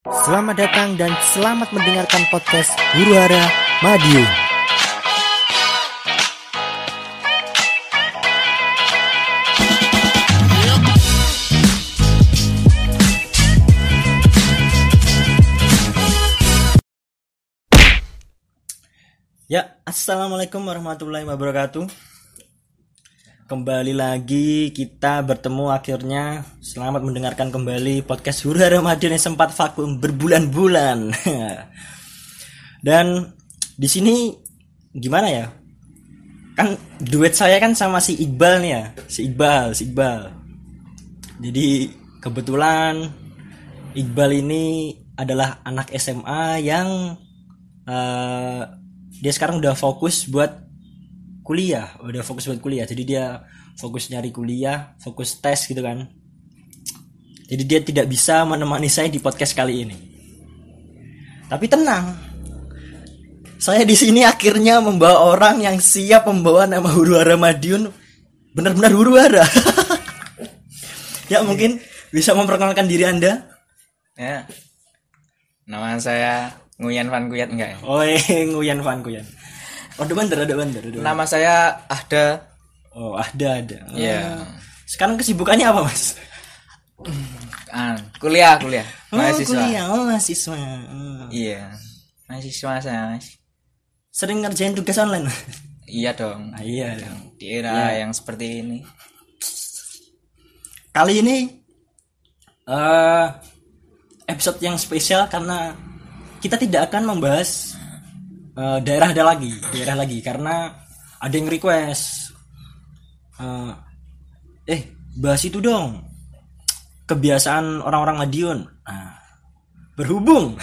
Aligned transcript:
Selamat 0.00 0.56
datang 0.56 0.96
dan 0.96 1.12
selamat 1.36 1.76
mendengarkan 1.76 2.24
podcast 2.32 2.72
Huru 2.96 3.20
Hara 3.20 3.44
Madiun. 3.84 4.24
Ya, 19.52 19.76
assalamualaikum 19.84 20.64
warahmatullahi 20.64 21.28
wabarakatuh. 21.28 22.09
Kembali 23.50 23.90
lagi 23.90 24.70
kita 24.70 25.26
bertemu 25.26 25.74
akhirnya. 25.74 26.46
Selamat 26.62 27.02
mendengarkan 27.02 27.50
kembali 27.50 28.06
podcast 28.06 28.46
Hura 28.46 28.70
Ramadan 28.70 29.18
yang 29.18 29.18
sempat 29.18 29.50
vakum 29.50 29.98
berbulan-bulan. 29.98 31.10
Dan 32.86 33.26
di 33.74 33.90
sini 33.90 34.30
gimana 34.94 35.26
ya? 35.34 35.50
Kan 36.54 36.78
duet 37.02 37.34
saya 37.34 37.58
kan 37.58 37.74
sama 37.74 37.98
si 37.98 38.22
Iqbal 38.22 38.62
nih 38.62 38.70
ya, 38.70 38.84
si 39.10 39.26
Iqbal, 39.26 39.74
si 39.74 39.90
Iqbal. 39.90 40.30
Jadi 41.42 41.90
kebetulan 42.22 43.02
Iqbal 43.98 44.30
ini 44.46 44.94
adalah 45.18 45.58
anak 45.66 45.90
SMA 45.98 46.62
yang 46.62 47.18
uh, 47.82 48.62
dia 49.10 49.32
sekarang 49.34 49.58
udah 49.58 49.74
fokus 49.74 50.30
buat 50.30 50.59
kuliah 51.42 51.96
udah 52.02 52.22
fokus 52.24 52.48
buat 52.48 52.60
kuliah. 52.62 52.86
Jadi 52.86 53.02
dia 53.04 53.44
fokus 53.76 54.08
nyari 54.12 54.30
kuliah 54.30 54.94
fokus 55.00 55.38
tes 55.40 55.66
gitu 55.66 55.80
kan. 55.80 56.08
Jadi 57.50 57.62
dia 57.66 57.80
tidak 57.82 58.06
bisa 58.06 58.46
menemani 58.46 58.86
saya 58.86 59.10
di 59.10 59.18
podcast 59.18 59.56
kali 59.56 59.88
ini. 59.88 59.96
Tapi 61.50 61.66
tenang 61.66 62.30
saya 63.60 63.84
di 63.84 63.92
sini 63.92 64.24
akhirnya 64.24 64.80
membawa 64.80 65.36
orang 65.36 65.60
yang 65.60 65.76
siap 65.76 66.24
membawa 66.24 66.64
nama 66.64 66.88
Huruara 66.88 67.36
Madiun 67.36 67.92
benar-benar 68.56 68.88
Huruara 68.96 69.44
ya 71.32 71.44
mungkin 71.44 71.76
bisa 72.10 72.34
memperkenalkan 72.34 72.90
diri 72.90 73.06
anda. 73.06 73.46
Ya. 74.18 74.48
Nama 75.70 76.00
saya 76.02 76.50
Nguyan 76.82 77.06
Van 77.12 77.30
Kuyat 77.30 77.54
enggak 77.54 77.68
ya? 77.72 77.78
Oh, 77.86 78.02
Nguyan 78.56 78.82
Van 78.82 79.04
Kuyan. 79.04 79.22
Oh, 80.00 80.08
ada 80.08 80.14
bener, 80.16 80.38
ada 80.48 80.54
bener, 80.56 80.80
ada 80.80 80.96
Nama 80.96 81.24
saya 81.28 81.54
Ahda. 81.92 82.40
Oh, 82.96 83.12
ada, 83.20 83.60
ada. 83.60 83.78
Iya. 83.92 84.40
Oh. 84.40 84.48
Sekarang 84.88 85.20
kesibukannya 85.20 85.68
apa, 85.68 85.84
Mas? 85.84 86.16
Kan, 87.68 88.00
kuliah, 88.16 88.56
kuliah. 88.56 88.88
Oh, 89.12 89.20
mahasiswa. 89.20 89.52
kuliah, 89.52 89.84
oh, 89.92 90.08
mahasiswa. 90.08 90.56
Oh. 90.88 91.24
Iya. 91.28 91.68
Mahasiswa 92.32 92.80
saya, 92.80 93.00
Mas. 93.12 93.36
Sering 94.08 94.40
ngerjain 94.40 94.72
tugas 94.72 94.96
online? 94.96 95.28
iya 95.84 96.16
dong. 96.16 96.48
Ah, 96.56 96.64
iya 96.64 96.96
dong. 96.96 97.36
Di 97.36 97.60
era 97.60 97.92
Iya. 97.92 98.08
yang 98.08 98.12
seperti 98.16 98.64
ini. 98.64 98.78
Kali 100.90 101.22
ini 101.22 101.36
eh 102.70 103.26
episode 104.26 104.58
yang 104.62 104.74
spesial 104.74 105.26
karena 105.26 105.74
kita 106.40 106.58
tidak 106.58 106.90
akan 106.90 107.14
membahas 107.14 107.69
eh, 108.56 108.78
daerah 108.82 109.12
ada 109.12 109.24
lagi, 109.34 109.52
daerah 109.70 109.96
lagi 109.98 110.18
karena 110.24 110.74
ada 111.20 111.34
yang 111.34 111.48
request. 111.50 112.34
Eh, 113.40 113.72
eh, 114.70 114.82
bahas 115.18 115.42
itu 115.44 115.58
dong. 115.58 116.06
Kebiasaan 117.06 117.82
orang-orang 117.82 118.22
Madiun. 118.22 118.58
Nah, 118.86 119.18
berhubung 119.98 120.54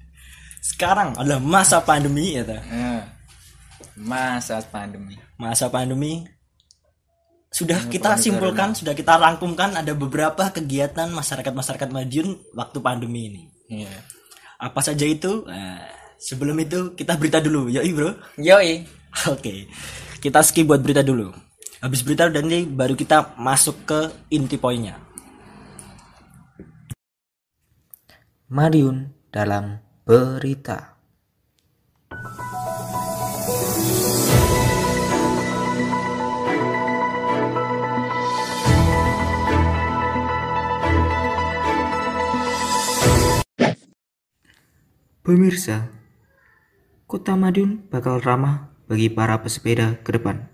sekarang 0.74 1.14
adalah 1.14 1.38
masa 1.38 1.78
pandemi 1.80 2.34
ya 2.34 2.42
ta. 2.42 2.58
Ya. 2.66 2.94
Masa 3.94 4.58
pandemi. 4.66 5.14
masa 5.34 5.66
pandemi 5.66 6.26
sudah 7.54 7.86
kita 7.86 8.18
simpulkan, 8.18 8.74
sudah 8.74 8.98
kita 8.98 9.14
rangkumkan 9.14 9.78
ada 9.78 9.94
beberapa 9.94 10.50
kegiatan 10.50 11.06
masyarakat-masyarakat 11.14 11.86
Madiun 11.86 12.34
waktu 12.50 12.78
pandemi 12.82 13.30
ini. 13.30 13.42
Iya. 13.70 13.94
Apa 14.58 14.82
saja 14.82 15.06
itu? 15.06 15.46
Nah, 15.46 15.86
sebelum 16.18 16.56
itu 16.60 16.92
kita 16.94 17.18
berita 17.18 17.38
dulu, 17.38 17.70
yoi 17.70 17.90
bro. 17.94 18.14
Yoi. 18.38 18.86
Oke, 19.32 19.70
kita 20.18 20.42
skip 20.42 20.66
buat 20.66 20.82
berita 20.82 21.04
dulu. 21.04 21.30
Habis 21.84 22.00
berita 22.00 22.32
dan 22.32 22.48
ini 22.48 22.64
baru 22.64 22.96
kita 22.96 23.36
masuk 23.36 23.84
ke 23.84 24.00
inti 24.32 24.56
poinnya. 24.56 24.96
Madiun 28.48 29.12
dalam 29.28 29.82
berita. 30.06 30.96
Pemirsa, 45.24 45.88
Kota 47.04 47.36
Madiun 47.36 47.84
bakal 47.92 48.16
ramah 48.16 48.72
bagi 48.88 49.12
para 49.12 49.36
pesepeda 49.44 50.00
ke 50.00 50.16
depan. 50.16 50.48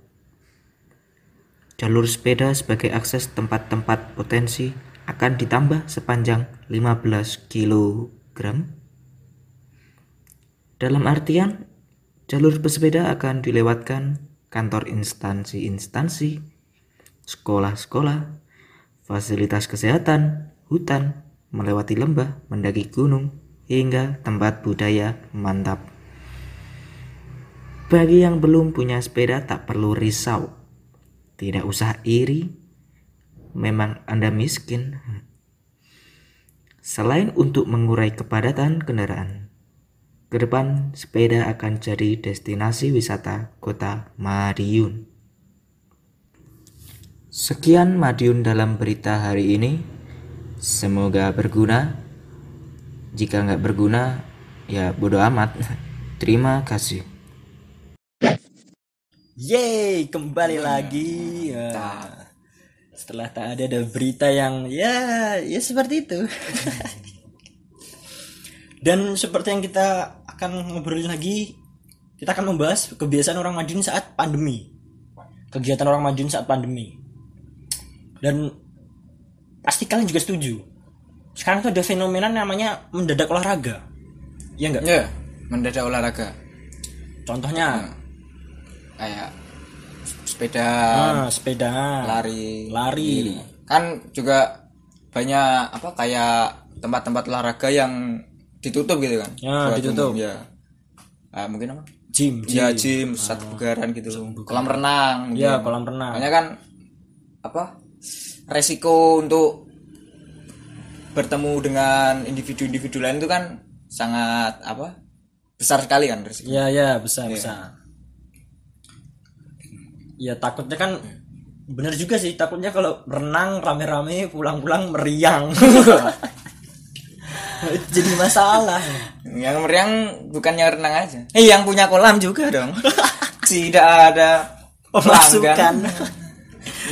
Jalur 1.79 2.11
sepeda 2.11 2.51
sebagai 2.59 2.91
akses 2.91 3.31
tempat-tempat 3.31 4.19
potensi 4.19 4.75
akan 5.07 5.39
ditambah 5.39 5.87
sepanjang 5.87 6.51
15 6.67 7.47
kg. 7.47 8.67
Dalam 10.83 11.05
artian, 11.07 11.71
jalur 12.27 12.59
pesepeda 12.59 13.15
akan 13.15 13.47
dilewatkan 13.47 14.19
kantor 14.51 14.91
instansi-instansi, 14.91 16.43
sekolah-sekolah, 17.31 18.27
fasilitas 19.07 19.71
kesehatan, 19.71 20.51
hutan, 20.67 21.23
melewati 21.55 21.95
lembah, 21.95 22.43
mendaki 22.51 22.91
gunung, 22.91 23.39
hingga 23.71 24.19
tempat 24.27 24.67
budaya 24.67 25.15
mantap. 25.31 26.00
Bagi 27.91 28.23
yang 28.23 28.39
belum 28.39 28.71
punya 28.71 29.03
sepeda 29.03 29.51
tak 29.51 29.67
perlu 29.67 29.99
risau. 29.99 30.55
Tidak 31.35 31.67
usah 31.67 31.99
iri. 32.07 32.47
Memang 33.51 34.07
Anda 34.07 34.31
miskin. 34.31 34.95
Selain 36.79 37.35
untuk 37.35 37.67
mengurai 37.67 38.15
kepadatan 38.15 38.79
kendaraan, 38.87 39.51
ke 40.31 40.39
depan 40.39 40.95
sepeda 40.95 41.51
akan 41.51 41.83
jadi 41.83 42.15
destinasi 42.15 42.95
wisata 42.95 43.51
kota 43.59 44.15
Madiun. 44.15 45.11
Sekian 47.27 47.99
Madiun 47.99 48.47
dalam 48.47 48.79
berita 48.79 49.19
hari 49.19 49.59
ini. 49.59 49.83
Semoga 50.63 51.35
berguna. 51.35 51.99
Jika 53.19 53.43
nggak 53.43 53.59
berguna, 53.67 54.23
ya 54.71 54.95
bodo 54.95 55.19
amat. 55.19 55.59
Terima 56.23 56.63
kasih. 56.63 57.20
Yeay, 59.41 60.13
kembali 60.13 60.61
lagi. 60.61 61.49
Ya. 61.49 61.73
Setelah 62.93 63.33
tak 63.33 63.57
ada 63.57 63.65
ada 63.65 63.81
berita 63.89 64.29
yang 64.29 64.69
ya 64.69 65.41
ya 65.41 65.57
seperti 65.65 66.05
itu. 66.05 66.29
Dan 68.85 69.17
seperti 69.17 69.49
yang 69.49 69.65
kita 69.65 70.21
akan 70.29 70.77
ngobrolin 70.77 71.09
lagi, 71.09 71.57
kita 72.21 72.37
akan 72.37 72.53
membahas 72.53 72.93
kebiasaan 73.01 73.41
orang 73.41 73.57
Madiun 73.57 73.81
saat 73.81 74.13
pandemi. 74.13 74.77
Kegiatan 75.49 75.89
orang 75.89 76.05
Madiun 76.05 76.29
saat 76.29 76.45
pandemi. 76.45 77.01
Dan 78.21 78.45
pasti 79.65 79.89
kalian 79.89 80.05
juga 80.05 80.21
setuju. 80.21 80.61
Sekarang 81.33 81.65
tuh 81.65 81.73
ada 81.73 81.81
fenomena 81.81 82.29
namanya 82.29 82.93
mendadak 82.93 83.33
olahraga. 83.33 83.89
Iya 84.61 84.77
enggak? 84.77 84.85
Ya, 84.85 85.09
mendadak 85.49 85.89
olahraga. 85.89 86.29
Contohnya 87.25 88.00
Kayak 89.01 89.33
sepeda, 90.29 90.69
ah, 90.69 91.29
sepeda, 91.33 91.73
lari, 92.05 92.69
lari. 92.69 93.41
Kan 93.65 94.13
juga 94.13 94.69
banyak 95.11 95.73
apa 95.73 95.89
kayak 95.97 96.69
tempat-tempat 96.85 97.25
olahraga 97.33 97.69
yang 97.73 98.21
ditutup 98.61 99.01
gitu 99.01 99.25
kan. 99.25 99.33
Ya, 99.41 99.73
ditutup. 99.81 100.13
umum, 100.13 100.21
ya. 100.21 100.35
Ah, 101.33 101.49
mungkin 101.49 101.81
apa? 101.81 101.83
gym, 102.11 102.35
gym. 102.45 102.59
Ya 102.59 102.67
gym, 102.75 103.15
pusat 103.15 103.39
bugaran 103.49 103.89
gitu. 103.95 104.11
Kolam 104.45 104.67
renang. 104.67 105.33
Ya, 105.39 105.57
mungkin. 105.57 105.65
kolam 105.65 105.85
renang. 105.87 106.13
Makanya 106.19 106.31
kan 106.31 106.47
apa? 107.47 107.63
Resiko 108.51 109.23
untuk 109.23 109.71
bertemu 111.15 111.53
dengan 111.63 112.13
individu-individu 112.27 112.99
lain 112.99 113.23
itu 113.23 113.29
kan 113.31 113.63
sangat 113.89 114.59
apa? 114.67 114.99
Besar 115.57 115.87
sekali 115.87 116.11
kan 116.11 116.27
resiko. 116.27 116.51
Iya 116.51 116.65
ya 116.69 116.89
besar 116.99 117.31
besar. 117.31 117.80
Ya 120.21 120.37
takutnya 120.37 120.77
kan 120.77 121.01
bener 121.71 121.97
juga 121.97 122.21
sih 122.21 122.37
takutnya 122.37 122.69
kalau 122.75 123.01
renang 123.09 123.65
rame-rame 123.65 124.29
pulang-pulang 124.29 124.93
meriang. 124.93 125.49
jadi 127.95 128.11
masalah 128.17 128.81
Yang 129.25 129.57
meriang 129.65 129.93
bukannya 130.29 130.67
renang 130.77 130.95
aja. 131.09 131.21
Eh 131.33 131.49
yang 131.49 131.65
punya 131.65 131.89
kolam 131.89 132.21
juga 132.21 132.53
dong. 132.53 132.77
Tidak 133.51 133.89
ada 134.13 134.45
pelanggan. 134.93 135.89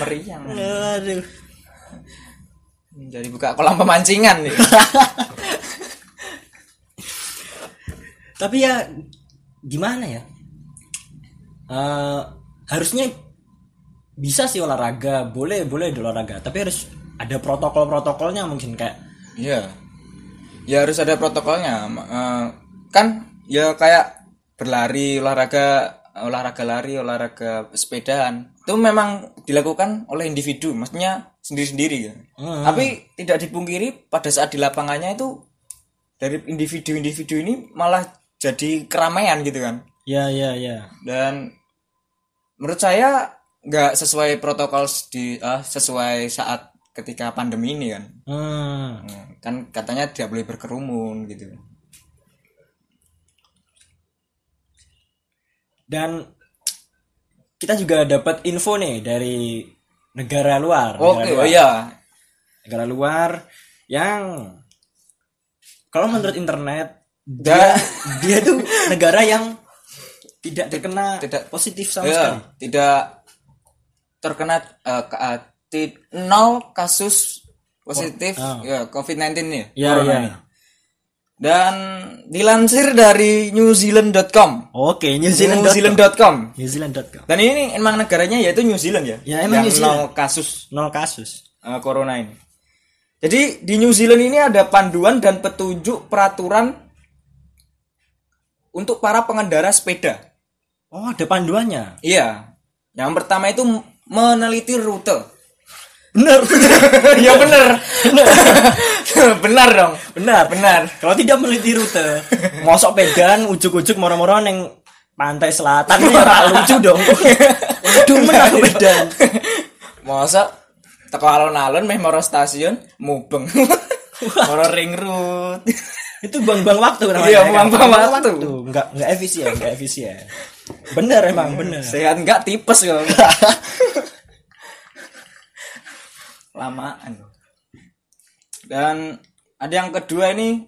Meriang. 0.00 0.42
aduh 0.96 1.20
Jadi 3.12 3.28
buka 3.28 3.52
kolam 3.52 3.76
pemancingan 3.76 4.40
nih. 4.40 4.56
tapi 8.38 8.62
ya 8.62 8.86
gimana 9.66 10.06
ya 10.06 10.22
Eh, 11.68 12.22
harusnya 12.68 13.10
bisa 14.18 14.46
sih 14.50 14.60
olahraga 14.60 15.28
boleh 15.28 15.64
boleh 15.64 15.94
olahraga 15.94 16.42
tapi 16.42 16.66
harus 16.66 16.88
ada 17.18 17.36
protokol 17.42 17.88
protokolnya 17.90 18.46
mungkin 18.46 18.78
kayak 18.78 19.08
Iya. 19.38 19.70
Ya 20.68 20.84
harus 20.84 20.98
ada 20.98 21.14
protokolnya. 21.16 21.86
Eh, 21.88 22.46
kan 22.90 23.06
ya 23.46 23.72
kayak 23.78 24.26
berlari, 24.58 25.22
olahraga 25.22 25.96
olahraga 26.18 26.66
lari, 26.66 26.98
olahraga 26.98 27.70
sepedaan. 27.72 28.50
Itu 28.66 28.74
memang 28.74 29.38
dilakukan 29.46 30.10
oleh 30.10 30.26
individu, 30.26 30.74
maksudnya 30.74 31.30
sendiri-sendiri 31.40 31.98
ya. 32.10 32.14
Hmm. 32.36 32.66
Tapi 32.66 33.14
tidak 33.14 33.46
dipungkiri 33.46 34.10
pada 34.10 34.28
saat 34.28 34.50
di 34.50 34.58
lapangannya 34.58 35.14
itu 35.14 35.38
dari 36.18 36.42
individu-individu 36.50 37.38
ini 37.38 37.70
malah 37.78 38.02
jadi 38.42 38.90
keramaian 38.90 39.46
gitu 39.46 39.62
kan. 39.62 39.86
ya 40.08 40.32
ya 40.32 40.56
ya 40.56 40.88
Dan 41.04 41.52
menurut 42.58 42.78
saya 42.78 43.38
nggak 43.62 43.94
sesuai 43.98 44.38
protokol 44.42 44.86
di 45.10 45.38
ah, 45.42 45.62
sesuai 45.62 46.30
saat 46.30 46.74
ketika 46.94 47.30
pandemi 47.30 47.78
ini 47.78 47.94
kan. 47.94 48.04
hmm. 48.26 48.90
Hmm, 49.06 49.26
kan 49.38 49.54
katanya 49.70 50.10
tidak 50.10 50.34
boleh 50.34 50.44
berkerumun 50.46 51.30
gitu 51.30 51.54
dan 55.88 56.26
kita 57.58 57.74
juga 57.80 58.04
dapat 58.04 58.44
info 58.46 58.76
nih 58.76 59.00
dari 59.00 59.62
negara 60.18 60.58
luar 60.58 60.98
oke 61.00 61.22
negara 61.22 61.30
oh 61.32 61.34
luar. 61.38 61.46
iya 61.46 61.68
negara 62.66 62.84
luar 62.84 63.30
yang 63.88 64.22
kalau 65.88 66.06
menurut 66.12 66.36
internet 66.36 67.08
Dan- 67.24 67.80
dia 68.22 68.38
tuh 68.44 68.60
negara 68.92 69.24
yang 69.24 69.56
tidak 70.38 70.66
terkena 70.68 71.18
tidak- 71.18 71.44
positif 71.48 71.86
sama 71.88 72.06
Iya, 72.06 72.14
sekali 72.14 72.38
tidak 72.58 72.96
terkena 74.18 74.56
ke- 74.80 75.20
eh, 75.20 75.38
ti- 75.66 75.94
nol 76.12 76.70
kasus 76.70 77.42
positif 77.80 78.36
ah. 78.36 78.60
ya 78.60 78.86
COVID-19 78.86 79.34
nih 79.44 79.64
Iya, 79.74 79.88
corona 79.92 80.08
iya. 80.08 80.18
ini. 80.20 80.30
dan 81.38 81.74
dilansir 82.26 82.92
dari 82.92 83.50
newzealand.com 83.50 84.74
oke 84.74 85.06
New 85.16 85.30
Zealand 85.30 85.62
newzealand.com 85.62 86.34
New 86.54 86.66
Zealand.com 86.66 87.22
dan 87.24 87.38
ini 87.38 87.72
emang 87.72 87.94
negaranya 87.94 88.38
yaitu 88.38 88.60
New 88.60 88.74
Zealand 88.74 89.06
ya 89.06 89.18
Ya, 89.24 89.36
emang 89.40 89.62
yang 89.62 89.64
New 89.64 89.72
Zealand. 89.72 89.96
nol 89.96 90.10
kasus 90.12 90.66
nol 90.68 90.90
kasus 90.90 91.46
eh, 91.58 91.78
corona 91.78 92.14
ini. 92.16 92.34
Jadi 93.18 93.62
di 93.62 93.74
New 93.76 93.90
Zealand 93.90 94.22
ini 94.22 94.38
ada 94.38 94.62
panduan 94.64 95.18
dan 95.18 95.38
petunjuk 95.38 96.06
peraturan 96.06 96.70
untuk 98.70 98.98
para 98.98 99.22
pengendara 99.22 99.70
sepeda. 99.70 100.27
Oh 100.90 101.08
ada 101.08 101.24
panduannya 101.24 102.00
Iya. 102.00 102.56
Yang 102.92 103.10
pertama 103.14 103.48
itu 103.48 103.62
meneliti 104.04 104.74
rute. 104.74 105.36
benar 106.10 106.40
ya 107.20 107.36
bener. 107.36 107.68
benar 109.44 109.68
dong. 109.70 109.92
benar 110.12 110.44
Benar. 110.48 110.80
kalau 110.98 111.14
tidak 111.14 111.36
meneliti 111.36 111.72
rute 111.72 112.24
mosok 112.60 112.96
pedan 112.96 113.46
ujuk-ujuk 113.46 113.94
moro-moro 113.94 114.40
neng 114.40 114.66
pantai 115.14 115.50
selatan 115.50 115.94
ya 116.00 116.48
lucu 116.48 116.74
dong 116.80 116.98
waduh 116.98 118.16
menang 118.26 118.54
pedan 118.58 119.04
Masa 120.00 120.48
teko 121.08 121.26
alon-alon 121.26 121.84
meh 121.84 121.98
moro 121.98 122.18
stasiun 122.18 122.74
mubeng. 122.98 123.44
moro 124.42 124.64
ring 124.70 124.92
road. 124.92 125.60
itu 126.18 126.36
buang-buang 126.40 126.80
waktu 126.80 127.04
namanya 127.06 127.28
Iya, 127.28 127.40
kan? 127.44 127.68
buang-buang 127.68 128.10
waktu. 128.10 128.30
nggak 128.72 128.86
nggak 128.92 129.08
efisien 129.12 129.52
nggak 129.54 129.72
efisien 129.72 130.18
bener 130.92 131.22
emang 131.26 131.54
bener 131.54 131.80
Sehat 131.80 132.16
enggak 132.16 132.44
tipes 132.44 132.82
kok. 132.82 133.00
Lamaan. 136.58 137.14
Dan 138.66 139.16
ada 139.56 139.72
yang 139.74 139.90
kedua 139.90 140.34
ini 140.34 140.66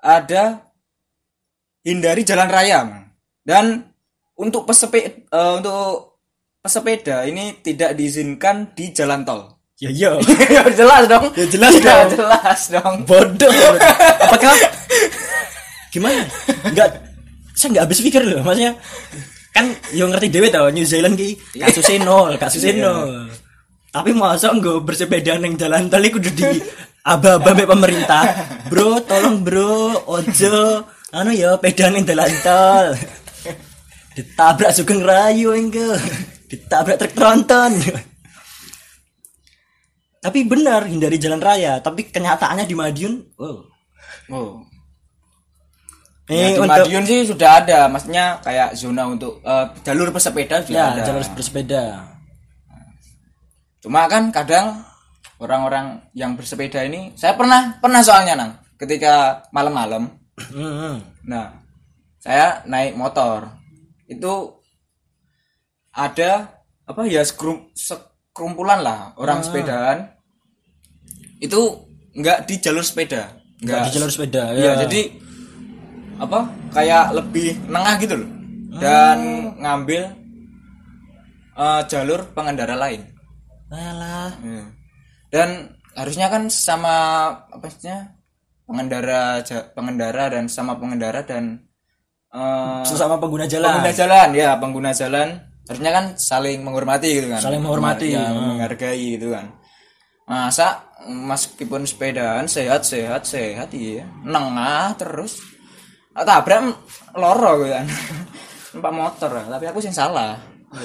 ada 0.00 0.60
hindari 1.80 2.26
jalan 2.26 2.50
raya. 2.50 2.80
Dan 3.40 3.80
untuk 4.36 4.66
pesepeda 4.66 5.24
untuk 5.56 6.18
pesepeda 6.60 7.24
ini 7.24 7.60
tidak 7.60 7.96
diizinkan 7.96 8.72
di 8.76 8.92
jalan 8.92 9.24
tol. 9.24 9.42
ya 9.80 9.88
iya 9.88 10.12
ya 10.60 10.62
jelas 10.76 11.08
dong. 11.08 11.32
Ya 11.32 11.46
jelas 11.48 11.72
Ya 11.72 12.04
dong. 12.04 12.08
jelas 12.12 12.60
dong. 12.68 12.94
bodoh 13.08 13.48
apakah 14.20 14.52
gimana 15.88 16.20
nggak 16.68 16.88
saya 17.56 17.68
nggak 17.72 17.84
habis 17.88 18.04
pikir 18.04 18.20
loh 18.28 18.44
maksudnya 18.44 18.76
kan 19.50 19.66
yang 19.90 20.14
ngerti 20.14 20.30
dewe 20.30 20.48
tau 20.48 20.70
New 20.70 20.86
Zealand 20.86 21.18
ki 21.18 21.38
kasusnya 21.58 22.06
nol 22.06 22.38
kasusnya 22.38 22.72
nol. 22.78 23.30
Tapi 23.90 24.14
masa 24.14 24.54
nggak 24.54 24.86
bersepeda 24.86 25.38
neng 25.42 25.58
jalan 25.58 25.90
tol 25.90 26.02
iku 26.02 26.22
udah 26.22 26.34
di 26.34 26.62
aba-aba 27.02 27.66
pemerintah. 27.66 28.22
Bro 28.70 29.02
tolong 29.04 29.42
bro 29.42 30.06
ojo. 30.06 30.86
Anu 31.10 31.34
ya 31.34 31.58
peda 31.58 31.90
neng 31.90 32.06
jalan 32.06 32.30
tol. 32.42 32.94
Ditabrak 34.14 34.74
sugeng 34.74 35.02
rayu 35.02 35.54
enggak 35.54 35.98
ditabrak 36.50 36.98
truk 36.98 37.12
tronton. 37.14 37.72
Tapi 40.20 40.38
benar 40.44 40.86
hindari 40.86 41.18
jalan 41.18 41.42
raya. 41.42 41.82
Tapi 41.82 42.06
kenyataannya 42.10 42.66
di 42.68 42.76
Madiun 42.78 43.14
oh 43.42 43.70
Oh. 44.30 44.62
Eh, 46.30 46.36
Ya, 46.36 46.46
di 46.46 46.50
untuk 46.54 46.70
Madiun 46.70 47.04
sih 47.04 47.26
sudah 47.26 47.50
ada, 47.58 47.90
maksudnya 47.90 48.38
kayak 48.38 48.72
zona 48.72 49.02
untuk 49.04 49.42
eh, 49.42 49.66
jalur 49.82 50.08
pesepeda 50.08 50.62
sudah 50.62 50.70
ya 50.72 50.86
ada. 50.94 51.02
jalur 51.02 51.26
bersepeda. 51.28 51.82
Cuma 53.80 54.06
kan 54.06 54.30
kadang 54.30 54.86
orang-orang 55.36 56.06
yang 56.12 56.36
bersepeda 56.36 56.84
ini, 56.84 57.10
saya 57.14 57.34
pernah 57.34 57.74
pernah 57.76 57.98
soalnya 57.98 58.36
nang, 58.36 58.52
ketika 58.76 59.42
malam-malam, 59.50 60.06
Hmm, 60.40 60.96
nah 61.22 61.52
saya 62.16 62.64
naik 62.64 62.94
motor, 62.94 63.44
itu 64.06 64.56
ada 65.90 66.48
apa 66.82 67.04
ya 67.04 67.20
sekrum- 67.20 67.68
sekerumpulan 67.72 68.80
lah 68.80 69.12
orang 69.16 69.42
sepedaan, 69.42 70.08
itu 71.38 71.60
nggak 72.14 72.46
di 72.46 72.54
jalur 72.56 72.80
sepeda, 72.80 73.36
Nggak 73.58 73.80
di 73.82 73.90
jalur 73.92 74.08
sepeda, 74.08 74.44
Iya, 74.50 74.64
ya. 74.66 74.72
jadi 74.84 75.00
apa 76.20 76.52
kayak 76.76 77.16
lebih 77.16 77.56
nengah 77.64 77.96
gitu 77.96 78.14
loh, 78.20 78.30
dan 78.76 79.18
ngambil 79.56 80.02
eh, 81.56 81.80
jalur 81.88 82.20
pengendara 82.36 82.76
lain. 82.76 83.00
Alah. 83.72 84.36
Iya. 84.44 84.64
Dan 85.30 85.48
harusnya 85.96 86.26
kan 86.28 86.46
sama 86.52 86.96
apa 87.48 87.66
istilahnya 87.66 88.20
pengendara 88.68 89.42
pengendara 89.74 90.24
dan 90.30 90.44
sama 90.46 90.78
pengendara 90.78 91.26
dan 91.26 91.64
eh, 92.30 92.82
Sesama 92.86 93.18
pengguna 93.18 93.50
jalan. 93.50 93.80
pengguna 93.80 93.94
jalan 93.94 94.28
ya 94.36 94.50
pengguna 94.60 94.90
jalan 94.94 95.28
harusnya 95.66 95.90
kan 95.94 96.04
saling 96.18 96.66
menghormati 96.66 97.08
gitu 97.14 97.30
kan 97.30 97.38
Saling 97.42 97.62
menghormati, 97.62 98.10
ya, 98.10 98.26
hmm. 98.26 98.58
menghargai 98.58 99.06
gitu 99.18 99.30
kan 99.30 99.54
masa 100.30 100.86
meskipun 101.10 101.82
sepedaan 101.82 102.46
sehat 102.46 102.86
sehat 102.86 103.26
sehat 103.26 103.74
iya 103.74 104.06
nengah 104.22 104.94
terus 104.94 105.42
Ah, 106.20 106.26
tabrak 106.28 106.60
loro 107.16 107.64
gitu 107.64 107.72
kan 107.72 107.86
numpak 108.76 108.92
motor 108.92 109.30
tapi 109.40 109.64
aku 109.66 109.80
sih 109.80 109.88
salah 109.88 110.36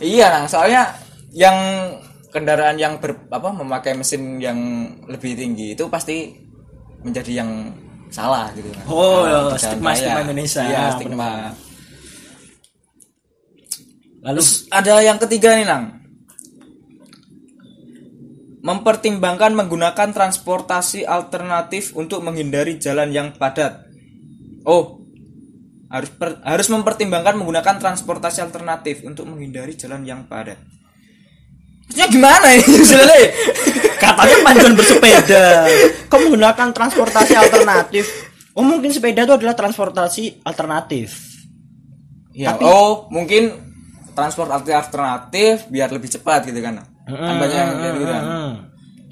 iya 0.00 0.32
nah, 0.32 0.44
soalnya 0.48 0.90
yang 1.30 1.54
kendaraan 2.32 2.74
yang 2.74 2.98
ber, 2.98 3.14
apa 3.28 3.52
memakai 3.52 3.94
mesin 3.94 4.42
yang 4.42 4.58
lebih 5.06 5.36
tinggi 5.36 5.78
itu 5.78 5.86
pasti 5.86 6.34
menjadi 7.04 7.44
yang 7.44 7.50
salah 8.10 8.50
gitu 8.54 8.70
kan. 8.74 8.84
Oh, 8.86 9.22
Nah, 9.22 9.54
di 9.54 9.58
jalan 9.58 9.58
stigma- 9.60 9.94
stigma 9.94 10.20
Indonesia. 10.22 10.62
Iya, 10.62 10.78
Ah, 10.78 10.90
stigma. 10.94 11.30
Lalu 14.24 14.40
Terus 14.40 14.52
ada 14.70 14.94
yang 14.98 15.18
ketiga 15.20 15.50
nih, 15.54 15.66
Nang. 15.66 15.84
Mempertimbangkan 18.64 19.52
menggunakan 19.52 20.08
transportasi 20.16 21.04
alternatif 21.04 21.92
untuk 21.92 22.24
menghindari 22.24 22.80
jalan 22.80 23.12
yang 23.12 23.36
padat. 23.36 23.84
Oh, 24.64 25.04
harus 25.92 26.08
per- 26.16 26.40
harus 26.40 26.66
mempertimbangkan 26.72 27.36
menggunakan 27.36 27.76
transportasi 27.76 28.40
alternatif 28.40 29.04
untuk 29.04 29.28
menghindari 29.28 29.76
jalan 29.76 30.02
yang 30.08 30.24
padat. 30.24 30.56
Maksudnya 31.84 32.08
gimana 32.08 32.56
ini 32.56 32.80
sebenarnya? 32.88 33.28
Katanya 34.00 34.36
panjuan 34.40 34.74
bersepeda. 34.74 35.46
Kok 36.08 36.20
menggunakan 36.24 36.68
transportasi 36.72 37.32
alternatif? 37.36 38.04
Oh 38.56 38.64
mungkin 38.64 38.90
sepeda 38.94 39.28
itu 39.28 39.34
adalah 39.34 39.52
transportasi 39.52 40.40
alternatif. 40.46 41.20
Ya, 42.34 42.58
oh 42.58 43.06
mungkin 43.14 43.54
transportasi 44.14 44.72
alternatif 44.74 45.68
biar 45.70 45.90
lebih 45.92 46.10
cepat 46.10 46.48
gitu 46.50 46.58
kan. 46.58 46.82
Kan 47.04 47.34
banyak 47.36 47.56
yang 47.56 47.70
kayak 47.76 47.94
gitu 48.00 48.06
kan. 48.08 48.24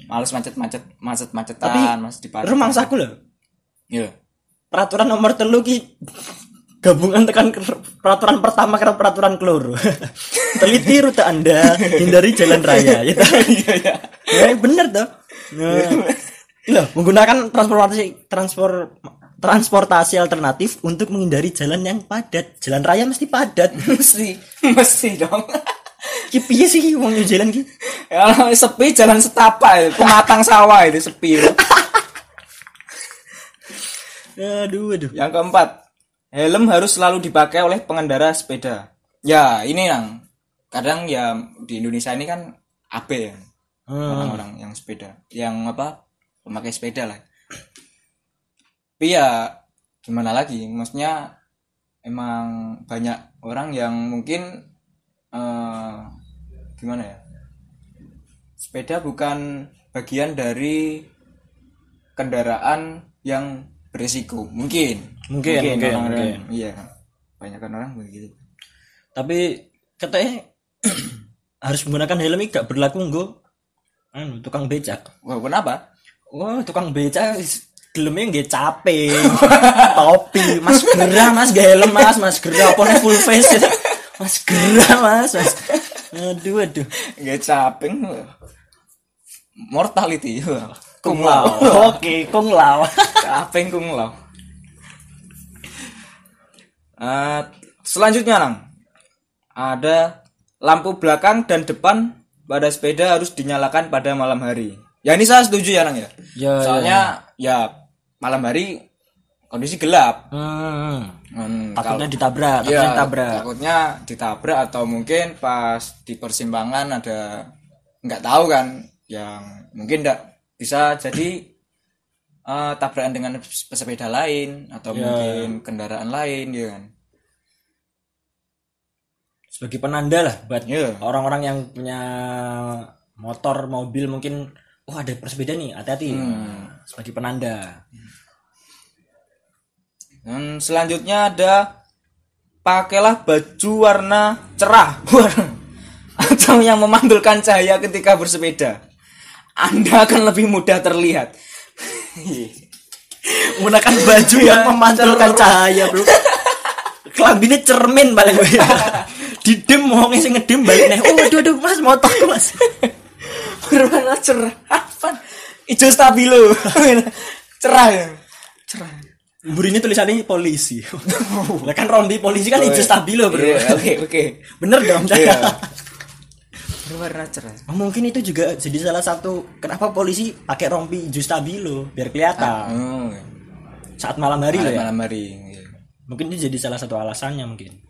Males 0.09 0.31
macet-macet, 0.33 0.83
Tapi 0.83 0.99
macet-macetan, 1.01 1.97
mas 2.01 2.17
di 2.21 2.27
Terus 2.29 2.57
mangsaku 2.57 2.93
loh. 2.99 3.11
Iya. 3.89 4.09
Peraturan 4.69 5.07
nomor 5.09 5.37
telu 5.37 5.61
ki 5.61 6.01
gabungan 6.83 7.23
tekan 7.23 7.55
peraturan 8.03 8.43
pertama 8.43 8.75
ke 8.75 8.85
peraturan 8.93 9.39
keloro. 9.39 9.73
Teliti 10.61 10.99
rute 10.99 11.23
Anda, 11.23 11.79
hindari 11.79 12.35
jalan 12.35 12.59
raya. 12.59 13.01
Ya, 13.07 13.15
toh? 13.15 13.31
ya 14.27 14.53
bener 14.59 14.85
tuh. 14.91 15.07
Nah, 15.53 16.03
loh, 16.73 16.85
menggunakan 16.97 17.53
transportasi 17.53 18.27
transport 18.27 18.99
transportasi 19.43 20.15
alternatif 20.19 20.79
untuk 20.87 21.11
menghindari 21.11 21.51
jalan 21.51 21.83
yang 21.83 21.99
padat. 22.03 22.59
Jalan 22.63 22.83
raya 22.83 23.03
mesti 23.07 23.27
padat. 23.27 23.75
mesti, 23.75 24.39
mesti 24.71 25.09
dong. 25.19 25.43
Ki 26.33 26.41
piye 26.41 26.65
sih 26.65 26.97
wong 26.97 27.13
New 27.13 27.21
Zealand 27.21 27.53
ki? 27.53 27.61
Ya, 28.09 28.25
sepi 28.57 28.89
jalan 28.89 29.21
setapak 29.21 29.85
itu, 29.85 30.01
pematang 30.01 30.41
sawah 30.41 30.81
itu 30.81 30.97
sepi. 30.97 31.37
itu. 31.37 31.53
Aduh, 34.41 34.97
aduh. 34.97 35.13
Yang 35.13 35.29
keempat, 35.29 35.93
helm 36.33 36.65
harus 36.73 36.97
selalu 36.97 37.21
dipakai 37.21 37.61
oleh 37.61 37.85
pengendara 37.85 38.33
sepeda. 38.33 38.97
Ya, 39.21 39.61
ini 39.61 39.85
yang 39.85 40.25
kadang 40.73 41.05
ya 41.05 41.37
di 41.69 41.77
Indonesia 41.77 42.17
ini 42.17 42.25
kan 42.25 42.49
AB 42.89 43.09
ya. 43.13 43.37
Orang-orang 43.93 44.57
yang 44.57 44.73
sepeda, 44.73 45.21
yang 45.29 45.69
apa? 45.69 46.01
Pemakai 46.41 46.73
sepeda 46.73 47.13
lah. 47.13 47.21
Tapi 48.97 49.05
ya 49.05 49.53
gimana 50.01 50.33
lagi? 50.33 50.65
Maksudnya 50.65 51.37
emang 52.01 52.81
banyak 52.89 53.37
orang 53.45 53.69
yang 53.69 53.93
mungkin 54.09 54.65
eh 55.29 56.22
gimana 56.83 57.03
ya? 57.05 57.17
Sepeda 58.53 58.99
bukan 58.99 59.67
bagian 59.89 60.35
dari 60.35 60.99
kendaraan 62.13 63.01
yang 63.23 63.65
berisiko 63.89 64.45
mungkin 64.45 65.15
Mungkin, 65.29 65.55
mungkin, 65.55 65.79
orang-orang- 65.79 66.11
mungkin. 66.35 66.39
iya 66.51 66.71
banyak 67.37 67.57
kan 67.57 67.71
orang 67.71 67.91
begitu 67.95 68.35
Tapi 69.13 69.37
katanya 69.95 70.43
harus 71.65 71.81
menggunakan 71.85 72.19
helm 72.19 72.39
ini 72.39 72.49
gak 72.49 72.67
berlaku 72.67 72.99
nggo 73.01 73.25
anu 74.11 74.41
tukang 74.41 74.67
becak. 74.67 74.99
wah 75.21 75.39
kenapa 75.39 75.89
Wah, 76.29 76.59
tukang 76.61 76.89
becak 76.89 77.37
gelemnya 77.93 78.25
nggak 78.33 78.49
capek. 78.49 79.13
Topi, 79.97 80.57
mas 80.59 80.81
gerah, 80.83 81.29
mas 81.29 81.53
gak 81.53 81.61
helm, 81.63 81.93
mas, 81.93 82.17
mas 82.17 82.37
gerah, 82.37 82.73
apa 82.73 82.81
nih 82.83 82.97
full 82.99 83.13
face. 83.15 83.53
Mas 84.17 84.41
gerah, 84.41 84.97
mas, 84.97 85.29
mas. 85.31 85.53
Aduh, 86.13 86.61
aduh. 86.61 86.85
nggak 87.17 87.39
capek 87.41 87.91
mortality. 89.73 90.45
Kung 91.03 91.19
lao. 91.25 91.49
Oke, 91.91 92.29
kung 92.29 92.53
lao. 92.53 92.85
capek 93.19 93.73
kung 93.73 93.91
lao. 93.91 94.13
Eh, 97.01 97.41
selanjutnya 97.83 98.39
nang. 98.39 98.55
Ada 99.53 100.23
lampu 100.63 100.97
belakang 100.97 101.45
dan 101.45 101.67
depan 101.67 102.15
pada 102.47 102.71
sepeda 102.71 103.19
harus 103.19 103.35
dinyalakan 103.35 103.91
pada 103.91 104.15
malam 104.15 104.39
hari. 104.41 104.79
Ya 105.03 105.19
ini 105.19 105.27
saya 105.27 105.43
setuju 105.43 105.75
ya 105.75 105.83
nang 105.83 105.99
ya 105.99 106.09
Ya, 106.39 106.53
soalnya 106.63 106.99
ya 107.35 107.57
malam 108.23 108.39
hari 108.47 108.87
kondisi 109.53 109.77
gelap 109.77 110.33
Hmm, 110.33 111.13
Hmm, 111.29 111.73
takutnya 111.73 112.05
ditabrak, 112.07 112.61
Iya, 112.63 112.73
takutnya 112.73 112.89
ditabrak. 112.89 113.33
takutnya 113.35 113.75
ditabrak 114.03 114.59
atau 114.65 114.81
mungkin 114.83 115.25
pas 115.35 115.81
di 116.01 116.13
persimpangan 116.13 116.87
ada 116.91 117.19
nggak 118.01 118.21
tahu 118.21 118.43
kan 118.47 118.65
yang 119.05 119.41
mungkin 119.71 120.01
nggak 120.01 120.19
bisa 120.55 120.93
jadi 120.95 121.29
eh, 122.43 122.73
tabrakan 122.75 123.13
dengan 123.13 123.33
pesepeda 123.39 124.05
lain 124.07 124.67
atau 124.69 124.91
Iya. 124.91 125.05
mungkin 125.05 125.49
kendaraan 125.61 126.09
lain 126.09 126.47
ya 126.49 126.67
kan 126.69 126.83
Sebagai 129.47 129.77
penanda 129.79 130.19
lah 130.23 130.35
buat 130.43 130.65
Iya. 130.65 130.97
orang-orang 130.99 131.41
yang 131.43 131.57
punya 131.69 131.99
motor, 133.15 133.69
mobil 133.69 134.09
mungkin 134.09 134.49
oh 134.83 134.97
ada 134.97 135.13
pesepeda 135.13 135.53
nih, 135.53 135.71
hati-hati. 135.71 136.09
Sebagai 136.83 137.13
penanda. 137.13 137.85
Dan 140.23 140.63
selanjutnya 140.63 141.27
ada 141.27 141.83
pakailah 142.63 143.27
baju 143.27 143.71
warna 143.75 144.39
cerah. 144.55 145.03
Atau 146.23 146.63
yang 146.63 146.79
memantulkan 146.79 147.43
cahaya 147.43 147.75
ketika 147.83 148.15
bersepeda. 148.15 148.79
Anda 149.53 150.07
akan 150.07 150.31
lebih 150.31 150.47
mudah 150.47 150.79
terlihat. 150.79 151.35
Menggunakan 153.59 153.95
baju 154.07 154.37
yang 154.39 154.61
memantulkan 154.67 155.31
cahaya. 155.35 155.91
bro. 155.91 156.03
Kelambine 157.13 157.61
cermin 157.61 158.17
paling 158.17 158.35
gue 158.41 158.59
didem 159.43 159.85
wongnya 159.91 160.17
sing 160.23 160.33
ngedem 160.33 160.63
balik 160.63 160.87
nih. 160.87 160.99
Oh 161.03 161.13
aduh 161.19 161.39
aduh 161.43 161.55
mas 161.59 161.79
motor 161.83 162.09
mas. 162.25 162.55
Berwarna 163.69 164.15
cerah. 164.17 164.55
Apa? 164.71 165.19
Hijau 165.69 165.91
stabilo. 165.93 166.55
Cerah 167.61 167.87
ya? 167.91 168.07
Cerah 168.65 169.12
Buri 169.43 169.75
ini 169.75 169.83
tulisannya 169.83 170.23
polisi. 170.23 170.79
Lah 171.67 171.75
kan 171.75 171.91
rompi 171.91 172.15
polisi 172.15 172.47
kan 172.47 172.63
hijau 172.63 172.79
stabilo 172.79 173.27
bro. 173.27 173.43
Iya, 173.43 173.75
oke 173.75 173.91
oke. 174.07 174.23
Bener 174.63 174.79
dong. 174.87 175.03
Saya 175.03 175.35
berwarna 176.83 177.27
cerah 177.27 177.51
Oh, 177.67 177.75
mungkin 177.75 178.07
itu 178.07 178.23
juga 178.23 178.55
jadi 178.55 178.91
salah 178.91 179.03
satu 179.03 179.59
kenapa 179.59 179.91
polisi 179.91 180.31
pakai 180.31 180.67
rompi 180.71 181.11
hijau 181.11 181.19
stabilo 181.19 181.91
biar 181.91 182.07
kelihatan. 182.15 182.63
Oh. 182.71 183.11
Saat 183.99 184.15
malam 184.15 184.39
hari 184.47 184.63
loh 184.63 184.71
ya. 184.71 184.79
malam 184.79 184.99
hari 185.03 185.35
iya. 185.35 185.63
mungkin 186.07 186.31
itu 186.31 186.47
jadi 186.47 186.57
salah 186.63 186.79
satu 186.79 186.95
alasannya 186.95 187.43
mungkin. 187.43 187.83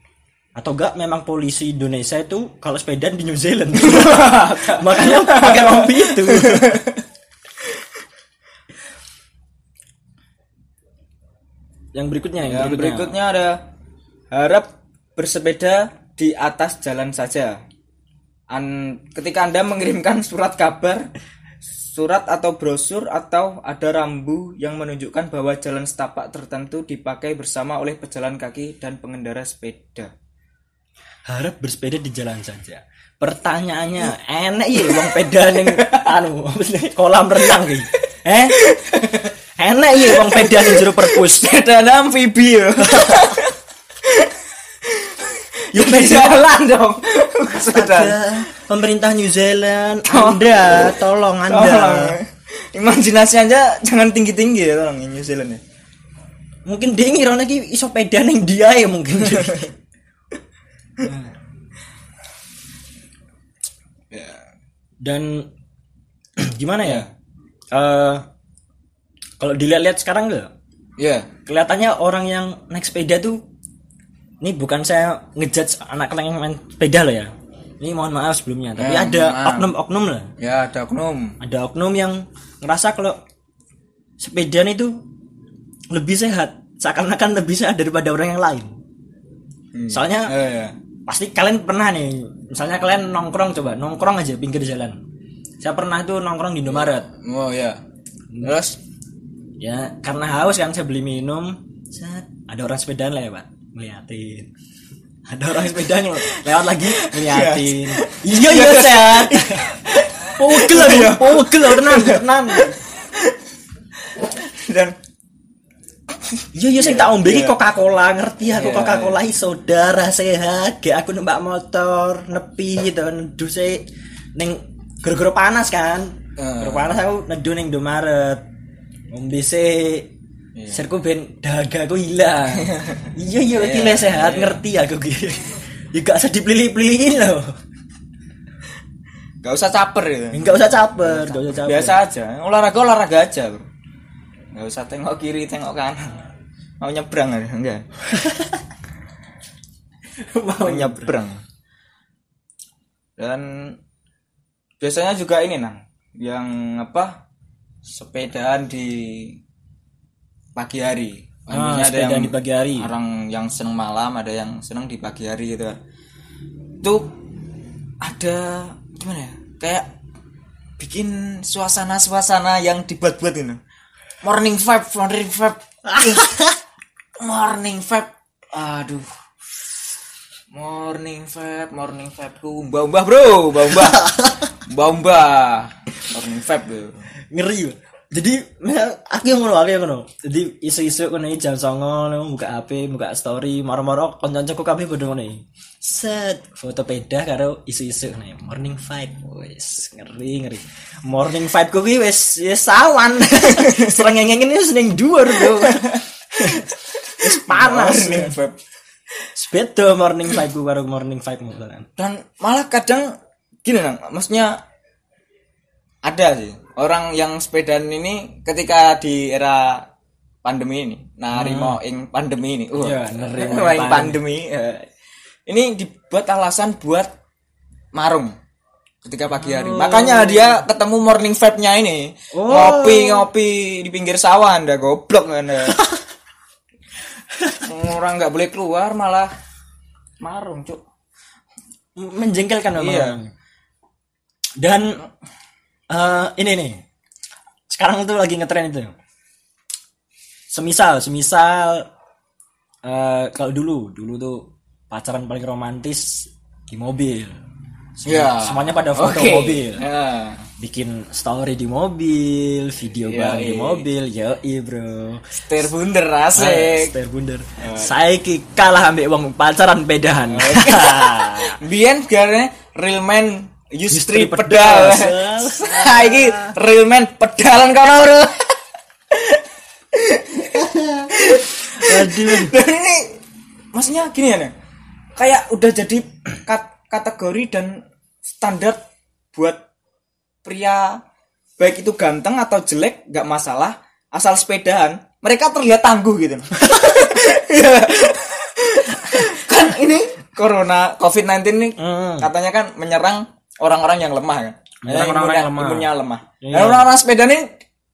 Atau 0.57 0.73
enggak 0.73 0.97
memang 0.97 1.21
polisi 1.21 1.73
Indonesia 1.73 2.17
itu 2.17 2.57
kalau 2.57 2.81
sepeda 2.81 3.13
di 3.13 3.25
New 3.25 3.37
Zealand. 3.37 3.77
Makanya 4.85 5.21
pakai 5.21 5.63
rompi 5.69 6.01
itu 6.01 6.23
yang 11.93 12.09
berikutnya 12.09 12.41
yang, 12.49 12.53
yang 12.53 12.69
berikutnya, 12.73 12.81
berikutnya 12.81 13.23
ada 13.29 13.47
harap 14.33 14.65
bersepeda 15.13 15.93
di 16.17 16.33
atas 16.33 16.81
jalan 16.81 17.13
saja. 17.13 17.61
An 18.49 18.97
ketika 19.13 19.45
anda 19.45 19.61
mengirimkan 19.61 20.25
surat 20.25 20.57
kabar 20.57 21.13
surat 21.93 22.25
atau 22.25 22.57
brosur 22.57 23.05
atau 23.05 23.61
ada 23.61 23.93
rambu 23.93 24.57
yang 24.57 24.81
menunjukkan 24.81 25.29
bahwa 25.29 25.53
jalan 25.61 25.85
setapak 25.85 26.33
tertentu 26.33 26.81
dipakai 26.81 27.37
bersama 27.37 27.77
oleh 27.77 27.93
pejalan 27.93 28.41
kaki 28.41 28.81
dan 28.81 28.97
pengendara 28.97 29.45
sepeda. 29.45 30.17
Harap 31.29 31.61
bersepeda 31.61 32.01
di 32.01 32.09
jalan 32.09 32.41
saja. 32.41 32.81
Pertanyaannya 33.21 34.25
enak 34.25 34.67
ya 34.67 34.83
bang 34.89 35.09
peda 35.13 35.43
ning 35.53 35.67
anu 36.03 36.49
kolam 36.97 37.29
renang 37.31 37.63
gitu 37.69 37.85
eh 38.23 38.47
enak 39.71 39.91
ya 39.95 40.07
bang 40.19 40.31
peda 40.31 40.59
ning 40.65 40.75
jero 40.79 40.91
perpus. 40.91 41.31
Sepeda 41.43 41.79
amfibi 41.83 42.59
ya. 42.59 42.67
Yuk 45.73 45.89
di 45.89 46.05
jalan 46.05 46.69
dong 46.69 47.01
Ada 47.73 48.29
pemerintah 48.69 49.09
New 49.17 49.25
Zealand 49.25 50.05
anda 50.13 50.93
tolong 51.01 51.37
anda. 51.41 51.65
Tolong. 51.65 52.29
imajinasi 52.77 53.41
aja 53.41 53.81
jangan 53.81 54.13
tinggi 54.13 54.33
tinggi 54.37 54.69
ya 54.69 54.77
tolong 54.77 55.01
New 55.01 55.25
Zealand 55.25 55.57
ya. 55.57 55.59
Mungkin 56.63 56.95
dia 56.95 57.09
ngira 57.11 57.35
lagi 57.35 57.59
iso 57.73 57.89
peda 57.89 58.21
neng 58.21 58.45
dia 58.45 58.71
ya 58.77 58.87
mungkin. 58.87 59.17
Dan 65.03 65.51
gimana 66.61 66.85
ya. 66.85 67.01
Eh 67.73 68.32
kalau 69.43 69.53
dilihat-lihat 69.53 69.99
sekarang 69.99 70.31
nggak 70.31 70.47
Iya. 70.95 71.27
kelihatannya 71.43 71.89
orang 71.97 72.25
yang 72.25 72.45
naik 72.67 72.85
sepeda 72.85 73.19
tuh 73.19 73.43
ini 74.39 74.53
bukan 74.53 74.81
saya 74.81 75.27
ngejudge 75.33 75.83
anak 75.83 76.11
yang 76.13 76.35
main 76.35 76.55
sepeda 76.69 77.01
loh 77.01 77.11
ya. 77.13 77.27
Ini 77.75 77.91
mohon 77.91 78.11
maaf 78.11 78.37
sebelumnya 78.37 78.71
tapi 78.71 78.89
Ya, 78.89 79.03
ada 79.03 79.23
oknum-oknum 79.51 80.03
lah. 80.05 80.23
Ya 80.37 80.55
ada 80.63 80.79
oknum. 80.81 81.35
ada 81.37 81.57
oknum 81.65 81.91
yang 81.91 82.11
ngerasa 82.59 82.93
kalau 82.93 83.19
sepedaan 84.15 84.69
itu 84.69 84.87
lebih 85.89 86.15
sehat 86.15 86.63
seakan-akan 86.77 87.35
lebih 87.35 87.55
sehat 87.55 87.75
daripada 87.75 88.07
orang 88.09 88.29
yang 88.29 88.41
lain. 88.41 88.65
Soalnya 89.87 90.29
Eh, 90.29 90.49
ya. 90.53 90.67
pasti 91.03 91.27
kalian 91.29 91.63
pernah 91.63 91.89
nih 91.89 92.21
misalnya 92.47 92.77
kalian 92.77 93.09
nongkrong 93.09 93.51
coba 93.53 93.73
nongkrong 93.73 94.21
aja 94.21 94.37
pinggir 94.37 94.61
jalan. 94.61 95.03
Saya 95.57 95.73
pernah 95.73 96.03
tuh 96.03 96.19
nongkrong 96.19 96.53
di 96.53 96.61
Indomaret. 96.61 97.03
Oh 97.25 97.49
ya. 97.49 97.79
Terus 98.29 98.79
ya 99.63 99.95
karena 100.03 100.27
haus 100.27 100.59
kan 100.59 100.75
saya 100.75 100.83
beli 100.83 100.99
minum. 100.99 101.55
Set. 101.87 102.27
Ada 102.51 102.67
orang 102.67 102.75
sepedaan 102.75 103.15
lewat 103.15 103.45
ngeliatin. 103.71 104.51
Ada 105.23 105.43
orang 105.55 105.65
sepedaan 105.71 106.03
lo- 106.11 106.19
lewat 106.43 106.63
lagi 106.67 106.89
ngeliatin. 107.15 107.87
Iya 108.27 108.49
iya 108.51 108.71
sehat 108.79 109.25
pogel 110.33 110.79
aku 110.79 110.99
pogel 111.21 111.61
aku, 111.63 111.75
tenan 111.79 111.99
tenan. 112.03 112.43
Dan 114.67 114.89
iya 116.57 116.69
iya 116.73 116.81
saya 116.81 116.97
tak 116.97 117.13
ombe 117.13 117.29
iki 117.29 117.45
Coca 117.45 117.69
Cola 117.71 118.09
ngerti 118.15 118.49
aku 118.51 118.67
Iya, 118.71 118.75
Coca 118.75 118.95
Cola 118.99 119.19
saudara 119.31 120.07
sehat. 120.09 120.81
Gak 120.81 121.05
aku 121.05 121.13
numpak 121.13 121.39
motor 121.39 122.25
nepi 122.27 122.91
gitu 122.91 123.05
neduh 123.05 123.49
sih 123.49 123.85
neng 124.35 124.59
gara-gara 124.99 125.31
panas 125.31 125.67
kan. 125.69 125.99
Gara 126.35 126.71
panas 126.73 126.97
aku 126.99 127.29
neduh 127.29 127.53
neng 127.53 127.69
Indomaret 127.69 128.52
ombe 129.13 129.39
sih 129.39 130.01
Iya. 130.53 130.69
Serku 130.69 131.01
ben 131.01 131.41
daga 131.41 131.89
aku 131.89 131.97
hilang. 131.97 132.45
iya 133.17 133.41
iya 133.41 133.57
Iya, 133.57 133.73
kile 133.73 133.93
sehat 133.97 134.37
iya. 134.37 134.41
ngerti 134.45 134.71
aku 134.77 135.01
gitu. 135.01 135.25
Ya 135.89 135.99
gak 136.05 136.21
usah 136.21 136.29
dipilih-pilihin 136.29 137.17
loh. 137.17 137.41
nggak 139.41 139.59
usah 139.59 139.67
caper 139.67 140.05
gitu 140.07 140.27
Enggak 140.39 140.55
usah 140.55 140.69
caper, 140.71 141.25
enggak 141.27 141.41
usah 141.41 141.55
caper. 141.57 141.69
biasa 141.73 141.91
aja 142.05 142.25
olahraga 142.39 142.79
olahraga 142.79 143.17
aja 143.27 143.43
bro 143.51 143.65
nggak 144.55 144.65
usah 144.71 144.83
tengok 144.87 145.19
kiri 145.19 145.43
tengok 145.43 145.75
kanan 145.75 146.11
mau 146.79 146.87
nyebrang 146.87 147.27
aja 147.27 147.51
enggak 147.51 147.81
mau 150.47 150.71
nyebrang 150.71 151.27
dan 153.19 153.39
biasanya 154.79 155.11
juga 155.17 155.43
ini 155.43 155.59
nang 155.59 155.75
yang 156.15 156.79
apa 156.79 157.22
sepedaan 157.83 158.71
di 158.71 158.87
pagi 160.55 160.79
hari. 160.79 161.27
Ah, 161.43 161.75
Maksudnya 161.75 162.07
sepedaan 162.07 162.23
di 162.23 162.31
pagi 162.31 162.51
hari. 162.55 162.75
orang 162.79 163.27
yang 163.27 163.51
seneng 163.51 163.75
malam 163.75 164.15
ada 164.15 164.31
yang 164.31 164.63
seneng 164.63 164.87
di 164.87 164.95
pagi 164.95 165.27
hari 165.27 165.59
gitu. 165.59 165.67
Itu 166.79 166.95
ada 167.99 168.37
gimana 168.95 169.19
ya? 169.27 169.31
Kayak 169.59 169.85
bikin 170.79 171.39
suasana-suasana 171.43 172.63
yang 172.63 172.87
dibuat-buat 172.87 173.35
ini. 173.35 173.59
Morning 174.23 174.55
vibe 174.55 174.87
morning 174.95 175.27
vibe. 175.27 175.59
Morning 177.27 177.77
vibe. 177.83 178.09
Aduh. 178.55 179.03
Morning 180.55 181.27
vibe 181.27 181.71
morning 181.75 182.07
vibe. 182.07 182.35
Mbah 182.71 183.03
bro. 183.03 183.51
Mbah 183.51 183.67
mbah 185.03 185.67
morning 186.15 186.39
vibe 186.39 186.65
bro 186.71 186.87
Ngeri. 187.33 187.73
Jadi 188.13 188.61
misal 188.61 189.01
aku 189.09 189.25
yang 189.25 189.41
ngono, 189.41 189.57
aku 189.57 189.69
yang 189.73 189.81
ngono. 189.89 189.99
Jadi 190.21 190.61
isu-isu 190.61 191.09
kono 191.09 191.25
iki 191.25 191.49
jam 191.49 191.57
09.00 191.57 192.29
buka 192.29 192.47
HP, 192.61 192.85
buka 192.93 193.09
story, 193.17 193.65
moro-moro 193.65 194.21
kanca-kancaku 194.21 194.61
kabeh 194.61 194.85
padha 194.85 195.09
ngono. 195.09 195.49
Set. 195.81 196.53
Foto 196.53 196.85
peda 196.85 197.25
karo 197.25 197.65
isu-isu 197.65 198.13
nih 198.13 198.37
morning 198.45 198.77
vibe. 198.77 199.17
Wis 199.41 199.97
ngeri 199.97 200.45
ngeri. 200.45 200.59
Morning 201.09 201.49
vibe 201.49 201.69
ku 201.73 201.81
kuwi 201.81 202.05
wis 202.05 202.37
wis 202.37 202.61
sawan. 202.69 203.17
Sereng 203.97 204.13
ngengeng 204.13 204.53
wis 204.53 204.69
ning 204.77 204.93
dhuwur 204.93 205.25
bro. 205.25 205.57
Wis 207.23 207.35
panas. 207.49 207.97
Morning 207.97 208.29
vibe. 208.29 208.55
Sepeda 209.33 209.97
morning 209.97 210.29
vibe 210.29 210.59
karo 210.61 210.85
morning 210.85 211.17
vibe 211.17 211.41
mu 211.41 211.57
dan 211.97 212.21
malah 212.37 212.69
kadang 212.69 213.17
gini 213.65 213.81
nang 213.81 213.97
maksudnya 214.13 214.69
ada 216.03 216.35
sih 216.35 216.62
orang 216.79 217.13
yang 217.13 217.37
sepedaan 217.37 217.89
ini 217.89 218.41
ketika 218.41 218.97
di 218.97 219.29
era 219.29 219.85
pandemi 220.43 220.77
ini 220.83 220.97
narimo 221.15 221.79
ing 221.79 222.11
pandemi 222.11 222.49
ini. 222.59 222.65
Uh, 222.67 222.87
Ya, 222.93 223.07
nerimo 223.09 223.63
ing 223.69 223.87
pandemi 223.87 224.37
eh. 224.51 224.91
ini 225.47 225.75
dibuat 225.79 226.27
alasan 226.27 226.75
buat 226.75 227.07
marung 227.95 228.31
ketika 229.03 229.27
pagi 229.27 229.51
hari. 229.51 229.71
Makanya 229.71 230.23
dia 230.27 230.63
ketemu 230.63 230.97
morning 230.99 231.35
vibe-nya 231.35 231.71
ini. 231.79 232.15
Oh. 232.35 232.47
ngopi 232.47 233.11
ngopi 233.11 233.49
di 233.83 233.89
pinggir 233.91 234.15
sawah 234.19 234.55
anda 234.55 234.79
goblok 234.79 235.31
anda. 235.31 235.67
Orang 237.93 238.19
nggak 238.19 238.31
boleh 238.31 238.47
keluar 238.51 238.95
malah 238.95 239.27
marung 240.23 240.63
cuk. 240.63 240.79
Menjengkelkan 241.99 242.79
memang. 242.81 242.89
Iya. 242.89 243.07
dan 244.53 244.81
eh, 245.87 246.27
ini 246.37 246.51
nih 246.53 246.73
sekarang 247.67 248.03
itu 248.03 248.13
lagi 248.13 248.35
ngetren 248.37 248.69
itu 248.69 248.83
semisal 250.47 251.01
semisal 251.01 251.89
eh, 252.79 253.25
kalau 253.33 253.51
dulu 253.51 253.89
dulu 253.89 254.13
tuh 254.15 254.37
pacaran 254.85 255.25
paling 255.25 255.43
romantis 255.43 256.29
di 256.63 256.77
mobil 256.77 257.25
Sem- 257.93 258.09
Ya. 258.09 258.41
semuanya 258.41 258.73
pada 258.73 258.89
foto 258.89 259.21
Oke. 259.21 259.29
mobil 259.31 259.77
Ya. 259.77 260.33
bikin 260.57 261.05
story 261.13 261.53
di 261.53 261.69
mobil 261.69 262.73
video 262.73 263.13
Yoi. 263.13 263.17
bareng 263.21 263.41
di 263.43 263.53
mobil 263.53 264.03
yoi 264.09 264.53
bro 264.65 265.21
Setir 265.29 265.69
bunder 265.69 266.01
asik. 266.25 266.89
Setir 266.89 267.05
bunder 267.13 267.37
saya 267.77 268.17
kalah 268.57 268.89
ambil 268.89 269.13
uang 269.13 269.23
pacaran 269.37 269.85
pedahan 269.85 270.33
Biyen 271.69 272.09
garane 272.09 272.49
real 272.73 273.05
man 273.05 273.52
three 273.75 274.25
pedal. 274.25 274.93
Saiki 275.83 276.29
real 276.55 276.85
man 276.85 277.09
pedalan 277.13 277.71
kono, 277.71 277.95
Bro. 277.99 278.21
aduh 281.93 282.41
Dan 282.49 282.67
ini 282.67 282.95
maksudnya 283.69 284.09
gini 284.09 284.27
ya, 284.29 284.37
Nek. 284.39 284.51
kayak 285.13 285.41
udah 285.51 285.69
jadi 285.71 285.97
kat- 286.43 286.81
kategori 286.87 287.43
dan 287.49 287.65
standar 288.17 288.73
buat 289.29 289.53
pria 290.41 291.01
baik 291.53 291.81
itu 291.81 291.93
ganteng 291.93 292.35
atau 292.35 292.57
jelek 292.59 293.05
nggak 293.05 293.21
masalah 293.23 293.77
asal 294.09 294.33
sepedaan 294.33 295.05
mereka 295.19 295.53
terlihat 295.53 295.81
tangguh 295.81 296.17
gitu 296.17 296.37
kan 299.47 299.67
ini 299.79 300.01
corona 300.33 300.97
covid 300.97 301.23
19 301.23 301.45
ini 301.53 301.69
Hmm. 301.73 302.17
katanya 302.17 302.51
kan 302.51 302.65
menyerang 302.75 303.29
orang-orang 303.59 303.99
yang 303.99 304.13
lemah 304.13 304.37
kan 304.39 304.55
Eh, 304.83 304.99
orang-orang 304.99 305.35
yang 305.37 305.47
lemah. 305.47 305.63
imunnya 305.63 305.91
lemah 305.95 306.19
Iya. 306.37 306.53
dan 306.53 306.63
orang-orang 306.65 306.97
sepeda 306.97 307.23
ini 307.23 307.37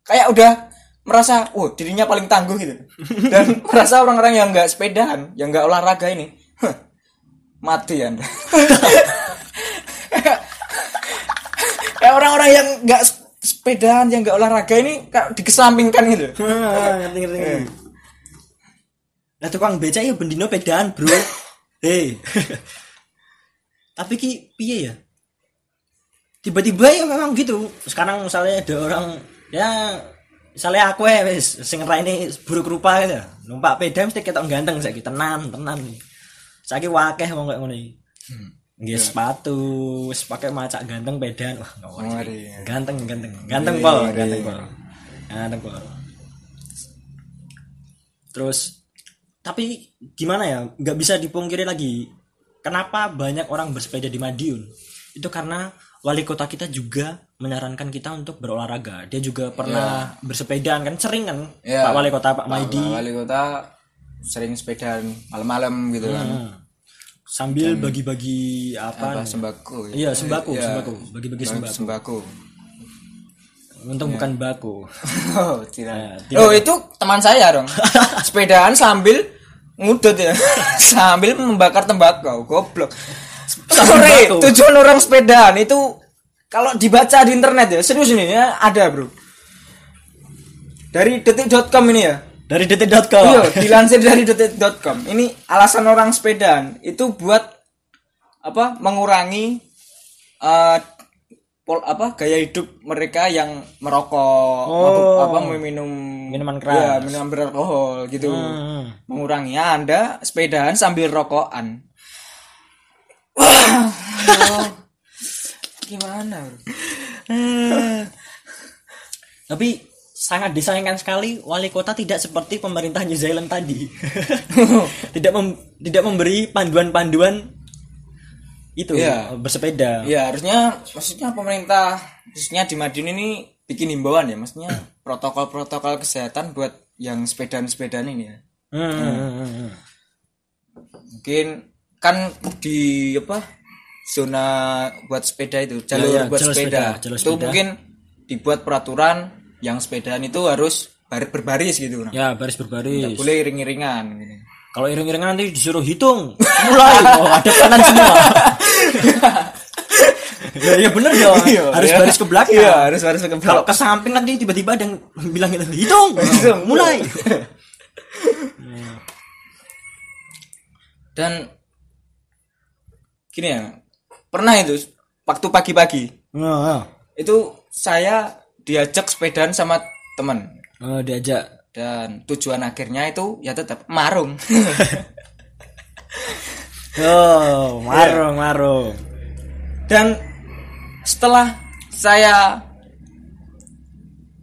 kayak 0.01 0.27
udah 0.29 0.51
merasa 1.05 1.33
oh 1.53 1.69
dirinya 1.71 2.05
paling 2.05 2.25
tangguh 2.25 2.55
gitu 2.55 2.73
dan 3.33 3.61
merasa 3.63 4.01
orang-orang 4.01 4.33
yang 4.35 4.47
nggak 4.49 4.67
sepedaan 4.67 5.33
yang 5.33 5.49
nggak 5.49 5.63
olahraga 5.63 6.07
ini 6.07 6.33
"Huh, 6.57 6.75
mati 7.59 8.01
anda 8.01 8.25
kayak 11.99 12.13
orang-orang 12.13 12.49
yang 12.49 12.67
nggak 12.83 13.01
sepedaan 13.39 14.05
yang 14.07 14.21
nggak 14.21 14.35
olahraga 14.35 14.75
ini 14.75 15.07
kayak 15.09 15.35
dikesampingkan 15.35 16.03
gitu 16.09 16.27
ngerti 16.99 17.19
ngerti. 17.21 17.39
Lah 19.39 19.47
tukang 19.47 19.79
beca 19.79 20.03
ya 20.03 20.11
bendino 20.11 20.51
pedaan, 20.51 20.91
Bro. 20.91 21.07
Hei. 21.79 22.19
Tapi 23.95 24.13
ki 24.15 24.51
piye 24.51 24.77
ya? 24.83 24.93
Tiba-tiba 26.39 26.87
ya 26.87 27.03
memang 27.03 27.35
gitu. 27.35 27.67
Sekarang 27.83 28.23
misalnya 28.23 28.63
ada 28.63 28.75
orang 28.79 29.05
ya 29.51 29.99
misalnya 30.55 30.91
aku 30.95 31.03
ya 31.07 31.27
wis 31.27 31.59
sing 31.67 31.83
ini 31.83 32.31
buruk 32.47 32.79
rupa 32.79 33.03
gitu. 33.03 33.19
Numpak 33.51 33.79
peda 33.79 34.07
mesti 34.07 34.23
ketok 34.23 34.47
ganteng 34.47 34.79
saiki 34.79 35.03
tenan, 35.03 35.51
tenan. 35.51 35.79
Saiki 36.63 36.87
wakeh 36.87 37.27
wong 37.35 37.51
kayak 37.51 37.59
ngono 37.59 37.75
iki. 37.75 37.91
Nggih 38.79 38.95
sepatu, 38.95 39.59
wis 40.07 40.23
pakai 40.23 40.55
macak 40.55 40.87
ganteng 40.87 41.19
pedaan. 41.19 41.59
Wah, 41.59 41.71
nggak. 41.75 42.63
Ganteng, 42.63 43.03
ganteng. 43.03 43.31
Ganteng 43.43 43.75
Ngeri, 43.75 43.83
pol, 43.83 43.97
ngeri. 44.07 44.15
ganteng 44.15 44.41
pol. 44.47 44.57
Ganteng 45.27 45.59
pol. 45.59 45.75
Terus 48.31 48.59
tapi 49.43 49.91
gimana 50.15 50.43
ya? 50.47 50.59
nggak 50.71 50.95
bisa 50.95 51.19
dipungkiri 51.19 51.67
lagi. 51.67 52.07
Kenapa 52.63 53.11
banyak 53.11 53.51
orang 53.51 53.75
bersepeda 53.75 54.07
di 54.07 54.19
Madiun? 54.19 54.63
Itu 55.15 55.27
karena 55.27 55.71
wali 55.99 56.23
kota 56.23 56.45
kita 56.45 56.65
juga 56.65 57.19
menyarankan 57.37 57.87
kita 57.87 58.11
untuk 58.13 58.37
berolahraga. 58.37 59.03
Dia 59.05 59.19
juga 59.19 59.49
pernah 59.49 60.15
bersepedaan 60.19 60.83
kan 60.83 60.95
sering 60.95 61.23
kan 61.25 61.39
Iya. 61.61 61.83
Pak 61.83 61.93
Wali 61.93 62.09
Kota 62.09 62.29
Pak 62.31 62.37
Pak 62.37 62.47
Maidi 62.47 62.79
wali 62.81 63.11
kota 63.13 63.63
sering 64.21 64.51
sepedaan 64.51 65.03
malam-malam 65.29 65.73
gitu 65.89 66.07
kan 66.09 66.27
Hmm. 66.27 66.51
sambil 67.23 67.77
bagi-bagi 67.77 68.39
apa? 68.75 69.15
apa 69.15 69.23
sembako 69.23 69.87
ya? 69.87 69.93
Iya, 69.95 70.09
sembako, 70.11 70.51
Iya. 70.51 70.63
sembako. 70.65 70.91
Bagi-bagi 71.09 71.45
sembako. 71.45 71.71
sembako 71.73 72.17
Untung 73.81 74.11
bukan 74.11 74.31
bako. 74.35 74.73
oh 75.39 75.63
tidak 75.65 75.95
Ya, 75.95 76.11
tidak. 76.21 76.37
oh 76.37 76.51
itu 76.51 76.73
teman 76.99 77.19
saya 77.19 77.47
dong 77.55 77.67
sepedaan 78.21 78.75
sambil 78.75 79.23
ngudut 79.75 80.11
ya 80.13 80.35
sambil 80.91 81.31
membakar 81.33 81.83
tembakau 81.83 82.43
goblok 82.43 82.91
Sorry, 83.49 84.29
tujuan 84.29 84.73
orang 84.77 85.01
sepedaan 85.01 85.57
itu 85.57 85.97
kalau 86.45 86.73
dibaca 86.75 87.25
di 87.25 87.31
internet 87.33 87.67
ya 87.73 87.81
serius 87.81 88.09
ini 88.09 88.29
ya 88.29 88.61
ada 88.61 88.89
bro 88.89 89.09
dari 90.89 91.21
detik.com 91.21 91.85
ini 91.89 92.01
ya 92.01 92.15
Dari 92.49 92.65
detik.com. 92.65 93.25
Iya, 93.29 93.41
dilansir 93.61 94.01
dari 94.01 94.25
detik.com. 94.25 95.05
Ini 95.05 95.45
alasan 95.53 95.85
orang 95.85 96.09
sepedaan 96.09 96.81
itu 96.81 97.13
buat 97.13 97.45
apa? 98.41 98.81
Mengurangi 98.81 99.61
eh, 100.41 100.77
pol 101.61 101.85
apa 101.85 102.17
gaya 102.17 102.41
hidup 102.41 102.81
mereka 102.81 103.29
yang 103.29 103.61
merokok, 103.85 104.65
Oh. 104.65 105.29
apa 105.29 105.45
meminum 105.45 105.85
Minuman 106.33 106.57
keras. 106.57 106.73
Ya, 106.73 106.91
minuman 107.05 107.29
beralkohol 107.29 108.09
gitu. 108.09 108.33
Hmm. 108.33 108.97
Mengurangi. 109.05 109.53
Ya, 109.53 109.77
Anda 109.77 110.17
sepedaan 110.25 110.73
sambil 110.73 111.13
rokokan. 111.13 111.85
Gimana? 115.83 116.37
bro? 116.45 116.57
Tapi 119.49 119.69
sangat 120.13 120.53
disayangkan 120.53 120.99
sekali 120.99 121.41
wali 121.41 121.73
kota 121.73 121.97
tidak 121.97 122.21
seperti 122.21 122.61
pemerintah 122.61 123.01
New 123.01 123.17
Zealand 123.17 123.49
tadi. 123.49 123.89
tidak 125.15 125.31
mem- 125.33 125.57
tidak 125.81 126.03
memberi 126.05 126.45
panduan-panduan 126.45 127.49
itu 128.77 128.93
Iya. 128.93 129.33
bersepeda. 129.35 130.05
Ya 130.05 130.29
harusnya 130.29 130.77
maksudnya 130.93 131.33
pemerintah 131.33 131.97
khususnya 132.31 132.69
di 132.69 132.77
Madiun 132.77 133.09
ini 133.11 133.29
bikin 133.65 133.89
himbauan 133.89 134.29
ya 134.29 134.37
maksudnya 134.37 134.69
protokol-protokol 135.05 135.97
kesehatan 136.05 136.53
buat 136.53 136.77
yang 137.01 137.25
sepedaan-sepedaan 137.25 138.07
ini 138.13 138.23
ya. 138.29 138.37
Hmm, 138.69 138.93
hmm. 138.93 139.69
Mungkin 141.17 141.45
kan 141.99 142.15
di 142.57 142.79
apa 143.13 143.43
zona 144.05 144.45
buat 145.05 145.21
sepeda 145.21 145.59
itu 145.61 145.83
jalur 145.83 146.07
Ya, 146.07 146.15
ya, 146.15 146.23
buat 146.25 146.39
jalur 146.39 146.53
sepeda, 146.53 146.65
sepeda, 146.65 147.01
jalur 147.03 147.17
itu 147.17 147.23
sepeda. 147.25 147.41
mungkin 147.45 147.67
dibuat 148.25 148.59
peraturan 148.63 149.17
yang 149.59 149.77
sepedaan 149.77 150.23
itu 150.23 150.39
harus 150.43 150.75
bar- 151.05 151.27
berbaris 151.27 151.75
gitu. 151.77 152.01
Nah. 152.01 152.11
Ya 152.11 152.27
baris 152.33 152.55
berbaris. 152.55 153.13
Boleh 153.13 153.35
iring-iringan 153.39 154.03
gitu. 154.17 154.35
Kalau 154.69 154.87
iring-iringan 154.87 155.33
nanti 155.33 155.49
disuruh 155.49 155.81
hitung. 155.81 156.37
Mulai. 156.39 156.95
Oh, 157.17 157.27
ada 157.27 157.51
kanan 157.51 157.79
semua. 157.81 158.13
ya, 160.55 160.73
ya 160.77 160.89
bener 160.89 161.11
ya. 161.11 161.29
harus 161.75 161.89
Iya. 161.89 161.97
baris 161.99 162.15
ke 162.15 162.25
belakang. 162.25 162.53
Iya, 162.55 162.73
harus 162.87 163.01
baris 163.01 163.19
ke 163.19 163.27
Kalau 163.27 163.41
belakang. 163.41 163.65
ke 163.65 163.73
samping 163.75 164.13
nanti 164.13 164.31
tiba-tiba 164.37 164.77
ada 164.77 164.85
yang 164.85 164.95
bilang 165.29 165.49
gitu, 165.51 165.65
hitung. 165.73 166.09
Hitung. 166.21 166.59
Mulai. 166.65 167.01
Dan 171.13 171.31
gini 173.39 173.55
ya, 173.55 173.71
pernah 174.27 174.59
itu 174.59 174.75
waktu 175.23 175.47
pagi-pagi. 175.47 176.03
Nah, 176.35 176.83
itu 177.15 177.55
saya 177.71 178.35
diajak 178.59 179.07
sepedaan 179.07 179.55
sama 179.55 179.79
teman. 180.19 180.59
Oh, 180.83 180.99
diajak. 180.99 181.55
dan 181.69 182.25
tujuan 182.25 182.65
akhirnya 182.65 183.13
itu 183.13 183.39
ya 183.39 183.55
tetap 183.55 183.87
marung. 183.87 184.35
Oh, 186.99 187.79
marung, 187.79 188.35
marung. 188.35 188.91
dan 189.87 190.19
setelah 191.07 191.55
saya 191.93 192.59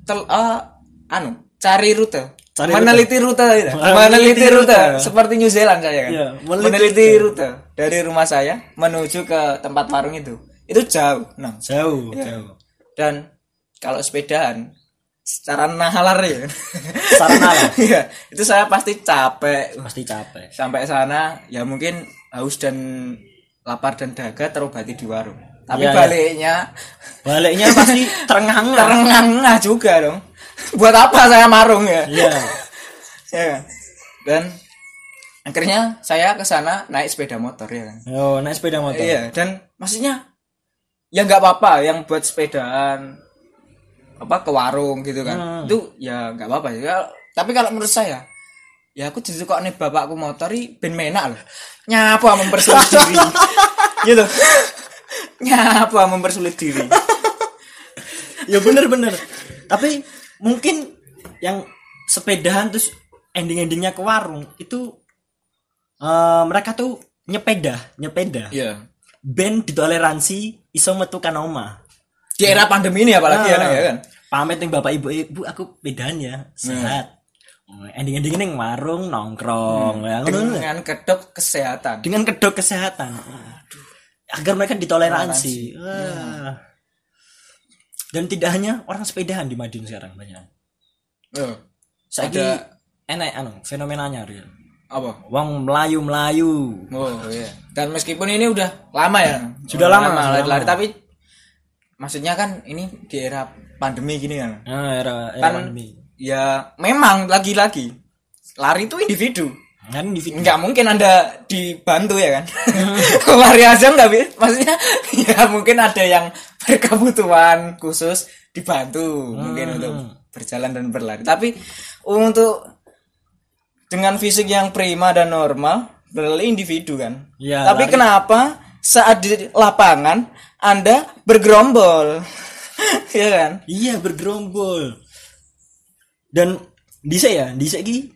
tel 0.09 0.25
ah, 0.31 0.81
anu 1.13 1.37
cari 1.61 1.93
rute 1.93 2.33
Cari 2.57 2.73
meneliti 2.73 3.17
rute, 3.17 3.45
ya. 3.45 3.73
Meneliti 3.77 4.49
rute, 4.49 4.73
rute. 4.73 4.81
seperti 4.97 5.37
New 5.37 5.47
Zealand 5.47 5.79
saya 5.79 6.03
kan 6.03 6.11
Iya, 6.11 6.29
meneliti 6.41 6.65
meneliti 6.67 7.07
rute 7.19 7.49
dari 7.73 7.99
rumah 8.01 8.25
saya 8.25 8.57
menuju 8.75 9.23
ke 9.23 9.41
tempat 9.61 9.85
warung 9.87 10.13
itu 10.13 10.41
itu 10.65 10.81
jauh 10.83 11.29
nah 11.37 11.53
Jauh, 11.61 12.11
Iya. 12.11 12.25
jauh. 12.33 12.57
dan 12.93 13.29
kalau 13.77 14.01
sepedaan 14.01 14.73
secara 15.21 15.69
nalar 15.69 16.17
ya 16.19 16.49
Secara 17.07 17.35
nalar. 17.37 17.71
Iya, 17.83 18.01
itu 18.31 18.41
saya 18.41 18.65
pasti 18.65 18.97
capek 18.99 19.77
Pasti 19.77 20.03
capek. 20.03 20.49
sampai 20.49 20.83
sana 20.83 21.37
ya 21.47 21.61
mungkin 21.61 22.09
haus 22.31 22.57
dan 22.57 22.77
lapar 23.63 23.95
dan 23.95 24.15
dahaga 24.15 24.49
terobati 24.49 24.95
di 24.95 25.05
warung 25.05 25.37
tapi 25.67 25.83
iya. 25.83 25.93
baliknya 25.93 26.55
Baliknya 27.21 27.69
pasti 27.69 28.07
terengah-engah. 28.31 28.81
terengah 28.81 29.57
juga 29.59 29.93
dong 30.01 30.19
buat 30.81 30.95
apa 30.95 31.21
saya 31.29 31.47
marung 31.47 31.85
ya? 31.85 32.05
Iya. 32.09 32.31
ya. 33.37 33.45
Kan? 33.47 33.61
dan 34.27 34.43
akhirnya 35.47 36.03
saya 36.03 36.35
ke 36.35 36.43
sana 36.43 36.83
naik 36.91 37.07
sepeda 37.07 37.39
motor 37.39 37.71
ya 37.71 37.87
kan? 37.87 37.99
Oh, 38.11 38.43
naik 38.43 38.59
sepeda 38.59 38.83
motor. 38.83 38.99
iya 38.99 39.31
dan 39.31 39.63
maksudnya 39.79 40.35
ya 41.15 41.23
nggak 41.23 41.39
apa-apa 41.39 41.87
yang 41.87 42.03
buat 42.03 42.27
sepedaan 42.27 43.23
apa 44.19 44.37
ke 44.43 44.51
warung 44.51 45.07
gitu 45.07 45.23
kan. 45.23 45.39
Hmm. 45.39 45.65
itu 45.71 45.95
ya 46.03 46.35
nggak 46.35 46.49
apa-apa 46.51 46.69
ya. 46.75 47.07
Tapi 47.37 47.51
kalau 47.55 47.71
menurut 47.71 47.93
saya 47.93 48.27
ya 48.97 49.13
aku 49.13 49.21
justru 49.21 49.45
kok 49.45 49.61
nih 49.61 49.77
bapakku 49.77 50.17
motori 50.17 50.75
ben 50.81 50.97
menak 50.97 51.37
loh. 51.37 51.43
Nyapa 51.87 52.35
mempersulit 52.41 52.89
diri. 52.91 53.17
Gitu. 54.07 54.23
Nyapa 55.43 56.07
mempersulit 56.07 56.55
diri. 56.55 56.87
Ya 58.47 58.59
bener-bener. 58.63 59.13
Tapi 59.67 60.01
mungkin 60.41 60.93
yang 61.41 61.65
sepedahan 62.07 62.71
terus 62.71 62.93
ending-endingnya 63.33 63.93
ke 63.93 64.01
warung 64.01 64.47
itu 64.57 64.95
eh, 66.01 66.43
mereka 66.47 66.73
tuh 66.73 67.01
nyepeda 67.27 67.99
nyepeda. 67.99 68.55
Iya. 68.55 68.87
Ben 69.27 69.67
ditoleransi 69.67 70.71
iso 70.71 70.95
metu 70.95 71.19
kan 71.19 71.35
omah 71.35 71.83
di 72.37 72.45
era 72.45 72.69
pandemi 72.69 73.03
ini 73.09 73.17
apalagi 73.17 73.49
ya, 73.49 73.57
Ah. 73.57 73.73
ya 73.73 73.83
kan? 73.91 73.97
pamit 74.29 74.61
ning 74.61 74.69
bapak 74.69 74.93
ibu 74.93 75.09
ibu 75.09 75.41
aku 75.49 75.81
pedahan 75.81 76.17
ya. 76.21 76.37
Sehat. 76.53 77.17
Ending-ending 77.97 78.39
ning 78.39 78.53
warung 78.55 79.11
nongkrong 79.11 80.07
ya, 80.07 80.23
ngono. 80.23 80.55
dengan 80.55 80.79
kedok 80.87 81.35
kesehatan. 81.35 82.05
Dengan 82.05 82.23
kedok 82.23 82.55
kesehatan. 82.63 83.11
Aduh. 83.17 83.85
agar 84.27 84.53
mereka 84.55 84.75
ditoleransi. 84.77 85.75
Wah. 85.81 86.55
Dan 88.17 88.25
tidak 88.25 88.49
hanya 88.51 88.81
orang 88.89 89.05
sepedahan 89.05 89.45
di 89.45 89.53
Madiun 89.55 89.85
sekarang 89.85 90.17
banyak 90.17 90.41
Oh, 91.37 91.53
saya 92.09 92.33
Ada- 92.33 92.65
enak 93.07 93.29
anu 93.37 93.53
fenomenanya 93.61 94.25
real 94.25 94.49
apa 94.89 95.21
wong 95.29 95.67
melayu 95.67 95.99
melayu 96.01 96.81
Oh 96.89 97.13
iya. 97.29 97.51
Dan 97.77 97.93
meskipun 97.93 98.25
ini 98.27 98.49
udah 98.49 98.89
lama 98.89 99.19
ya. 99.21 99.37
Sudah 99.69 99.91
lama, 99.91 100.09
sudah 100.09 100.33
lari-lari 100.33 100.63
lama. 100.63 100.71
tapi 100.73 100.87
maksudnya 101.97 102.33
kan 102.33 102.65
ini 102.65 102.89
di 103.05 103.17
era 103.19 103.45
pandemi 103.77 104.17
gini 104.17 104.41
kan. 104.41 104.65
nah, 104.65 104.97
era, 104.97 105.15
era 105.35 105.45
Kan 105.45 105.53
pandemi 105.61 105.93
ya 106.17 106.73
memang 106.79 107.29
lagi-lagi 107.29 107.93
lari 108.57 108.89
itu 108.89 108.97
individu. 108.97 109.53
kan 109.87 110.09
di 110.09 110.19
video 110.19 110.41
Nggak 110.41 110.59
mungkin 110.59 110.85
Anda 110.89 111.13
dibantu 111.45 112.17
ya 112.17 112.41
kan. 112.41 112.45
lari 113.43 113.63
aja 113.63 113.87
nggak 113.91 114.09
maksudnya 114.35 114.75
ya 115.29 115.39
mungkin 115.47 115.77
ada 115.77 116.03
yang 116.03 116.25
berkebutuhan 116.67 117.79
khusus 117.79 118.27
dibantu 118.51 119.35
mungkin 119.35 119.79
untuk 119.79 119.95
berjalan 120.35 120.71
dan 120.75 120.91
berlari. 120.91 121.23
Tapi 121.23 121.55
untuk 122.11 122.67
dengan 123.87 124.19
fisik 124.19 124.51
yang 124.51 124.75
prima 124.75 125.15
dan 125.15 125.31
normal 125.31 126.03
berlari 126.11 126.51
individu 126.51 126.99
kan. 126.99 127.31
Iya, 127.39 127.71
Tapi 127.71 127.85
lari. 127.87 127.93
kenapa 127.93 128.41
saat 128.83 129.23
di 129.23 129.49
lapangan 129.55 130.27
Anda 130.61 131.07
bergerombol? 131.23 132.07
Iya 133.17 133.29
kan? 133.33 133.53
iya 133.65 133.97
bergerombol 133.97 135.01
dan 136.37 136.61
bisa 137.01 137.33
ya 137.33 137.57
bisa 137.57 137.81
ki 137.81 138.13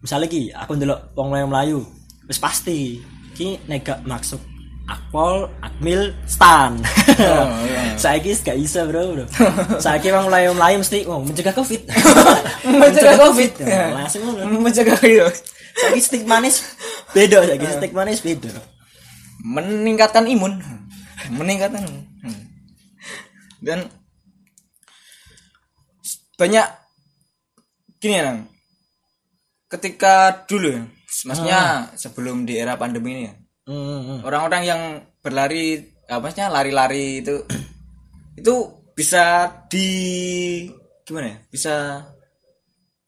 misalnya 0.00 0.28
ki 0.32 0.48
aku 0.56 0.72
ndelok 0.80 1.12
wong 1.12 1.28
melayu 1.28 1.46
melayu 1.52 1.80
wis 2.24 2.40
pasti 2.40 3.04
ki 3.36 3.68
nega 3.68 4.00
maksud 4.08 4.40
akpol 4.88 5.52
akmil 5.60 6.16
stan. 6.24 6.80
Oh, 7.18 7.50
iya. 7.66 7.98
saya 7.98 8.22
ki 8.22 8.30
gak 8.46 8.54
bisa 8.54 8.86
bro 8.86 9.10
bro. 9.10 9.26
Saya 9.82 9.98
ki 9.98 10.14
wong 10.14 10.30
melayu 10.30 10.54
melayu 10.54 10.78
mesti 10.78 11.02
oh, 11.10 11.18
mencegah 11.18 11.50
covid. 11.50 11.82
Mencegah 12.78 13.18
COVID. 13.18 13.52
Ya, 13.66 13.90
langsung 13.90 14.22
ngono. 14.22 14.46
Mencegah 14.62 14.94
itu. 15.02 15.26
saya 15.74 15.90
ki 15.98 16.02
stick 16.02 16.22
manis 16.22 16.62
beda 17.10 17.42
saya 17.42 17.58
ki 17.58 17.66
stick 17.66 17.90
manis 17.90 18.22
beda. 18.22 18.54
Meningkatkan 19.42 20.30
imun. 20.30 20.62
Meningkatkan. 21.34 21.82
Dan 23.58 23.90
banyak 26.38 26.66
gini 27.98 28.14
ya 28.14 28.22
Nang. 28.30 28.46
ketika 29.68 30.46
dulu 30.46 30.70
ya 30.70 30.82
maksudnya 31.26 31.90
sebelum 31.98 32.46
di 32.46 32.56
era 32.56 32.78
pandemi 32.78 33.10
ini 33.18 33.22
ya 33.26 33.34
Hmm, 33.68 34.00
hmm. 34.00 34.18
orang-orang 34.24 34.62
yang 34.64 34.82
berlari 35.20 35.76
apa 36.08 36.24
maksudnya 36.24 36.48
lari-lari 36.48 37.20
itu 37.20 37.36
itu 38.40 38.54
bisa 38.96 39.24
di 39.68 39.88
gimana 41.04 41.26
ya? 41.28 41.38
Bisa 41.46 41.74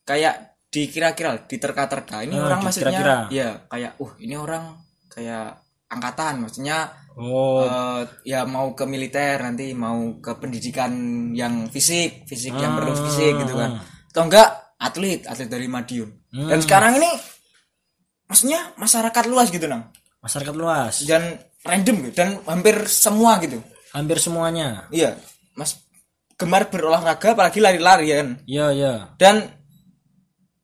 kayak 0.05 0.35
dikira-kira 0.71 1.49
diterka-terka. 1.49 2.23
Ini 2.23 2.37
Ah, 2.37 2.45
orang 2.47 2.61
maksudnya 2.63 2.93
dikira-kira. 2.93 3.17
ya 3.33 3.49
kayak 3.67 3.93
uh 3.99 4.13
ini 4.21 4.35
orang 4.37 4.77
kayak 5.09 5.59
angkatan. 5.89 6.45
Maksudnya 6.45 6.79
Oh, 7.21 7.67
eh, 7.67 8.03
ya 8.23 8.47
mau 8.47 8.71
ke 8.73 8.87
militer 8.87 9.43
nanti 9.43 9.75
mau 9.75 10.15
ke 10.23 10.31
pendidikan 10.39 10.93
yang 11.35 11.67
fisik 11.67 12.23
fisik 12.25 12.55
yang 12.55 12.79
perlu 12.79 12.95
fisik 12.95 13.35
gitu 13.35 13.59
kan. 13.59 13.83
atau 14.09 14.23
enggak 14.31 14.49
atlet 14.79 15.27
atlet 15.27 15.51
dari 15.51 15.67
Madiun. 15.67 16.07
Dan 16.31 16.63
sekarang 16.63 16.97
ini 16.97 17.11
maksudnya 18.25 18.73
masyarakat 18.79 19.25
luas 19.27 19.51
gitu 19.51 19.67
nang 19.67 19.91
masyarakat 20.21 20.55
luas. 20.55 21.05
dan 21.05 21.41
random 21.65 22.09
gitu 22.09 22.15
dan 22.17 22.29
hampir 22.45 22.77
semua 22.87 23.37
gitu 23.41 23.61
Hampir 23.91 24.17
semuanya. 24.23 24.87
iya 24.89 25.19
mas 25.53 25.77
gemar 26.39 26.71
berolahraga 26.71 27.35
apalagi 27.35 27.61
lari-lari 27.61 28.09
ya 28.09 28.17
kan 28.25 28.29
Iya, 28.49 28.67
iya. 28.73 28.93
dan 29.21 29.45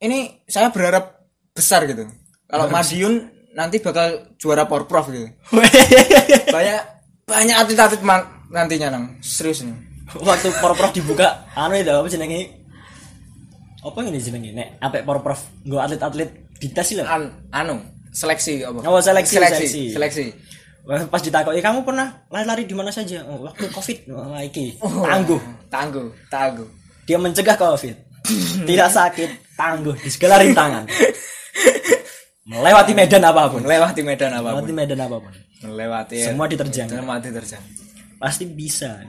ini 0.01 0.41
saya 0.47 0.73
berharap 0.73 1.25
besar 1.53 1.85
gitu 1.85 2.09
kalau 2.47 2.69
Madiun 2.69 3.29
nanti 3.53 3.81
bakal 3.81 4.33
juara 4.37 4.65
porprov 4.65 5.09
gitu 5.11 5.29
banyak 6.55 6.81
banyak 7.27 7.57
atlet-atlet 7.57 8.01
nantinya 8.49 8.89
nang 8.95 9.05
serius 9.21 9.65
nih 9.67 9.75
Waktu 10.07 10.55
porprov 10.63 10.95
dibuka, 10.95 11.51
anu 11.59 11.75
itu 11.83 11.91
apa 11.91 12.07
jenenge? 12.07 12.63
Apa 13.83 14.07
ini 14.07 14.23
jenenge? 14.23 14.55
Nek 14.55 14.79
apik 14.79 15.03
porprov 15.03 15.35
nggo 15.67 15.83
atlet-atlet 15.83 16.31
dites 16.63 16.87
sih. 16.87 16.95
An- 17.03 17.51
anu 17.51 17.83
seleksi 18.17 18.65
apa 18.65 18.81
Oh, 18.83 18.97
seleksi, 18.97 19.37
seleksi 19.37 19.67
seleksi. 19.69 19.83
seleksi 19.93 20.27
Pas 20.87 21.19
ditakoki 21.19 21.59
kamu 21.59 21.83
pernah 21.83 22.15
lari-lari 22.31 22.63
di 22.63 22.71
mana 22.71 22.89
saja? 22.89 23.27
Oh, 23.27 23.43
waktu 23.43 23.67
Covid. 23.69 24.07
Wah, 24.07 24.39
iki. 24.39 24.79
Tangguh. 24.79 25.41
tangguh 25.67 26.07
tangguh 26.31 26.69
Dia 27.03 27.19
mencegah 27.19 27.59
Covid. 27.59 27.95
Tidak 28.63 28.89
sakit, 28.89 29.31
tangguh 29.59 29.99
di 29.99 30.07
segala 30.07 30.39
rintangan. 30.39 30.87
Melewati 32.47 32.95
medan 32.95 33.27
apa 33.27 33.51
pun. 33.51 33.67
melewati 33.67 34.01
medan 34.01 34.31
Melewati 34.31 34.47
apa 34.47 34.63
pun 34.63 34.71
medan 34.71 35.01
apa 35.03 35.17
pun. 35.19 35.33
melewati 35.67 36.17
Semua 36.23 36.47
diterjang. 36.47 36.87
semua 36.87 37.19
diterjang 37.19 37.63
Pasti 38.17 38.47
bisa. 38.47 39.03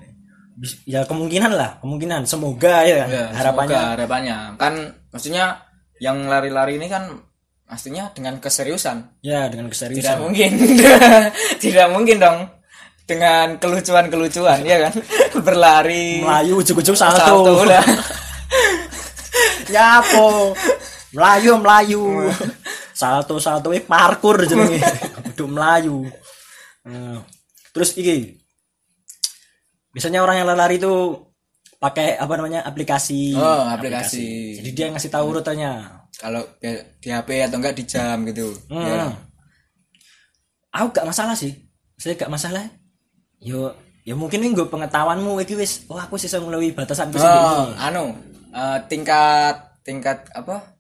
Bis- 0.58 0.82
Ya 0.84 1.06
kemungkinan 1.06 1.54
lah, 1.54 1.78
kemungkinan. 1.78 2.26
Semoga 2.26 2.82
ya, 2.82 3.06
kan? 3.06 3.08
ya, 3.08 3.24
harapannya. 3.30 3.78
semoga 3.78 3.94
harapannya 3.94 4.36
kan 4.58 4.74
maksudnya 5.14 5.62
yang 6.02 6.26
lari-lari 6.26 6.82
ini 6.82 6.90
kan 6.90 7.22
pastinya 7.68 8.08
dengan 8.10 8.40
keseriusan 8.40 9.20
Ya 9.20 9.52
dengan 9.52 9.68
tidak 9.68 9.92
keseriusan. 9.92 10.18
mungkin 10.18 10.52
tidak 11.64 11.88
mungkin 11.92 12.16
dong 12.18 12.40
dengan 13.04 13.56
kelucuan-kelucuan 13.56 14.64
ya 14.64 14.88
kan 14.88 14.94
berlari 15.48 16.20
Melayu 16.20 16.60
ujuk-ujuk 16.60 16.96
salto 16.96 17.20
salto. 17.20 17.64
ya 19.68 20.00
apa? 20.00 20.24
Melayu 21.12 21.52
Melayu. 21.60 22.04
salto 22.92 23.36
salto 23.38 23.72
eh 23.72 23.80
parkur 23.80 24.44
jenenge. 24.44 24.80
Kudu 25.32 25.46
Melayu. 25.48 26.04
Nah, 26.88 27.20
terus 27.70 27.94
iki 27.94 28.34
biasanya 29.92 30.20
orang 30.20 30.40
yang 30.40 30.48
lari 30.50 30.78
itu 30.78 30.94
pakai 31.78 32.16
apa 32.16 32.32
namanya 32.34 32.64
aplikasi 32.64 33.34
Oh, 33.38 33.62
aplikasi. 33.66 34.58
jadi 34.58 34.70
dia 34.74 34.86
ngasih 34.90 35.10
tahu 35.10 35.32
rutenya 35.32 36.06
kalau 36.18 36.42
di 36.58 37.10
HP 37.10 37.46
atau 37.46 37.58
enggak 37.62 37.78
di 37.78 37.86
jam 37.86 38.26
gitu 38.26 38.50
hmm. 38.74 38.84
ya. 38.84 39.14
aku 40.74 40.88
gak 40.98 41.08
masalah 41.08 41.38
sih 41.38 41.54
saya 41.98 42.18
gak 42.18 42.34
masalah 42.34 42.66
yo 43.38 43.74
ya 44.02 44.18
mungkin 44.18 44.42
ini 44.42 44.58
gue 44.58 44.66
pengetahuanmu 44.66 45.38
iki 45.46 45.54
wis 45.54 45.86
oh 45.94 46.00
aku 46.00 46.18
sih 46.18 46.32
melalui 46.42 46.74
batasan 46.74 47.14
oh, 47.14 47.22
oh. 47.22 47.70
anu 47.78 48.18
eh, 48.50 48.80
tingkat 48.90 49.78
tingkat 49.86 50.26
apa 50.34 50.78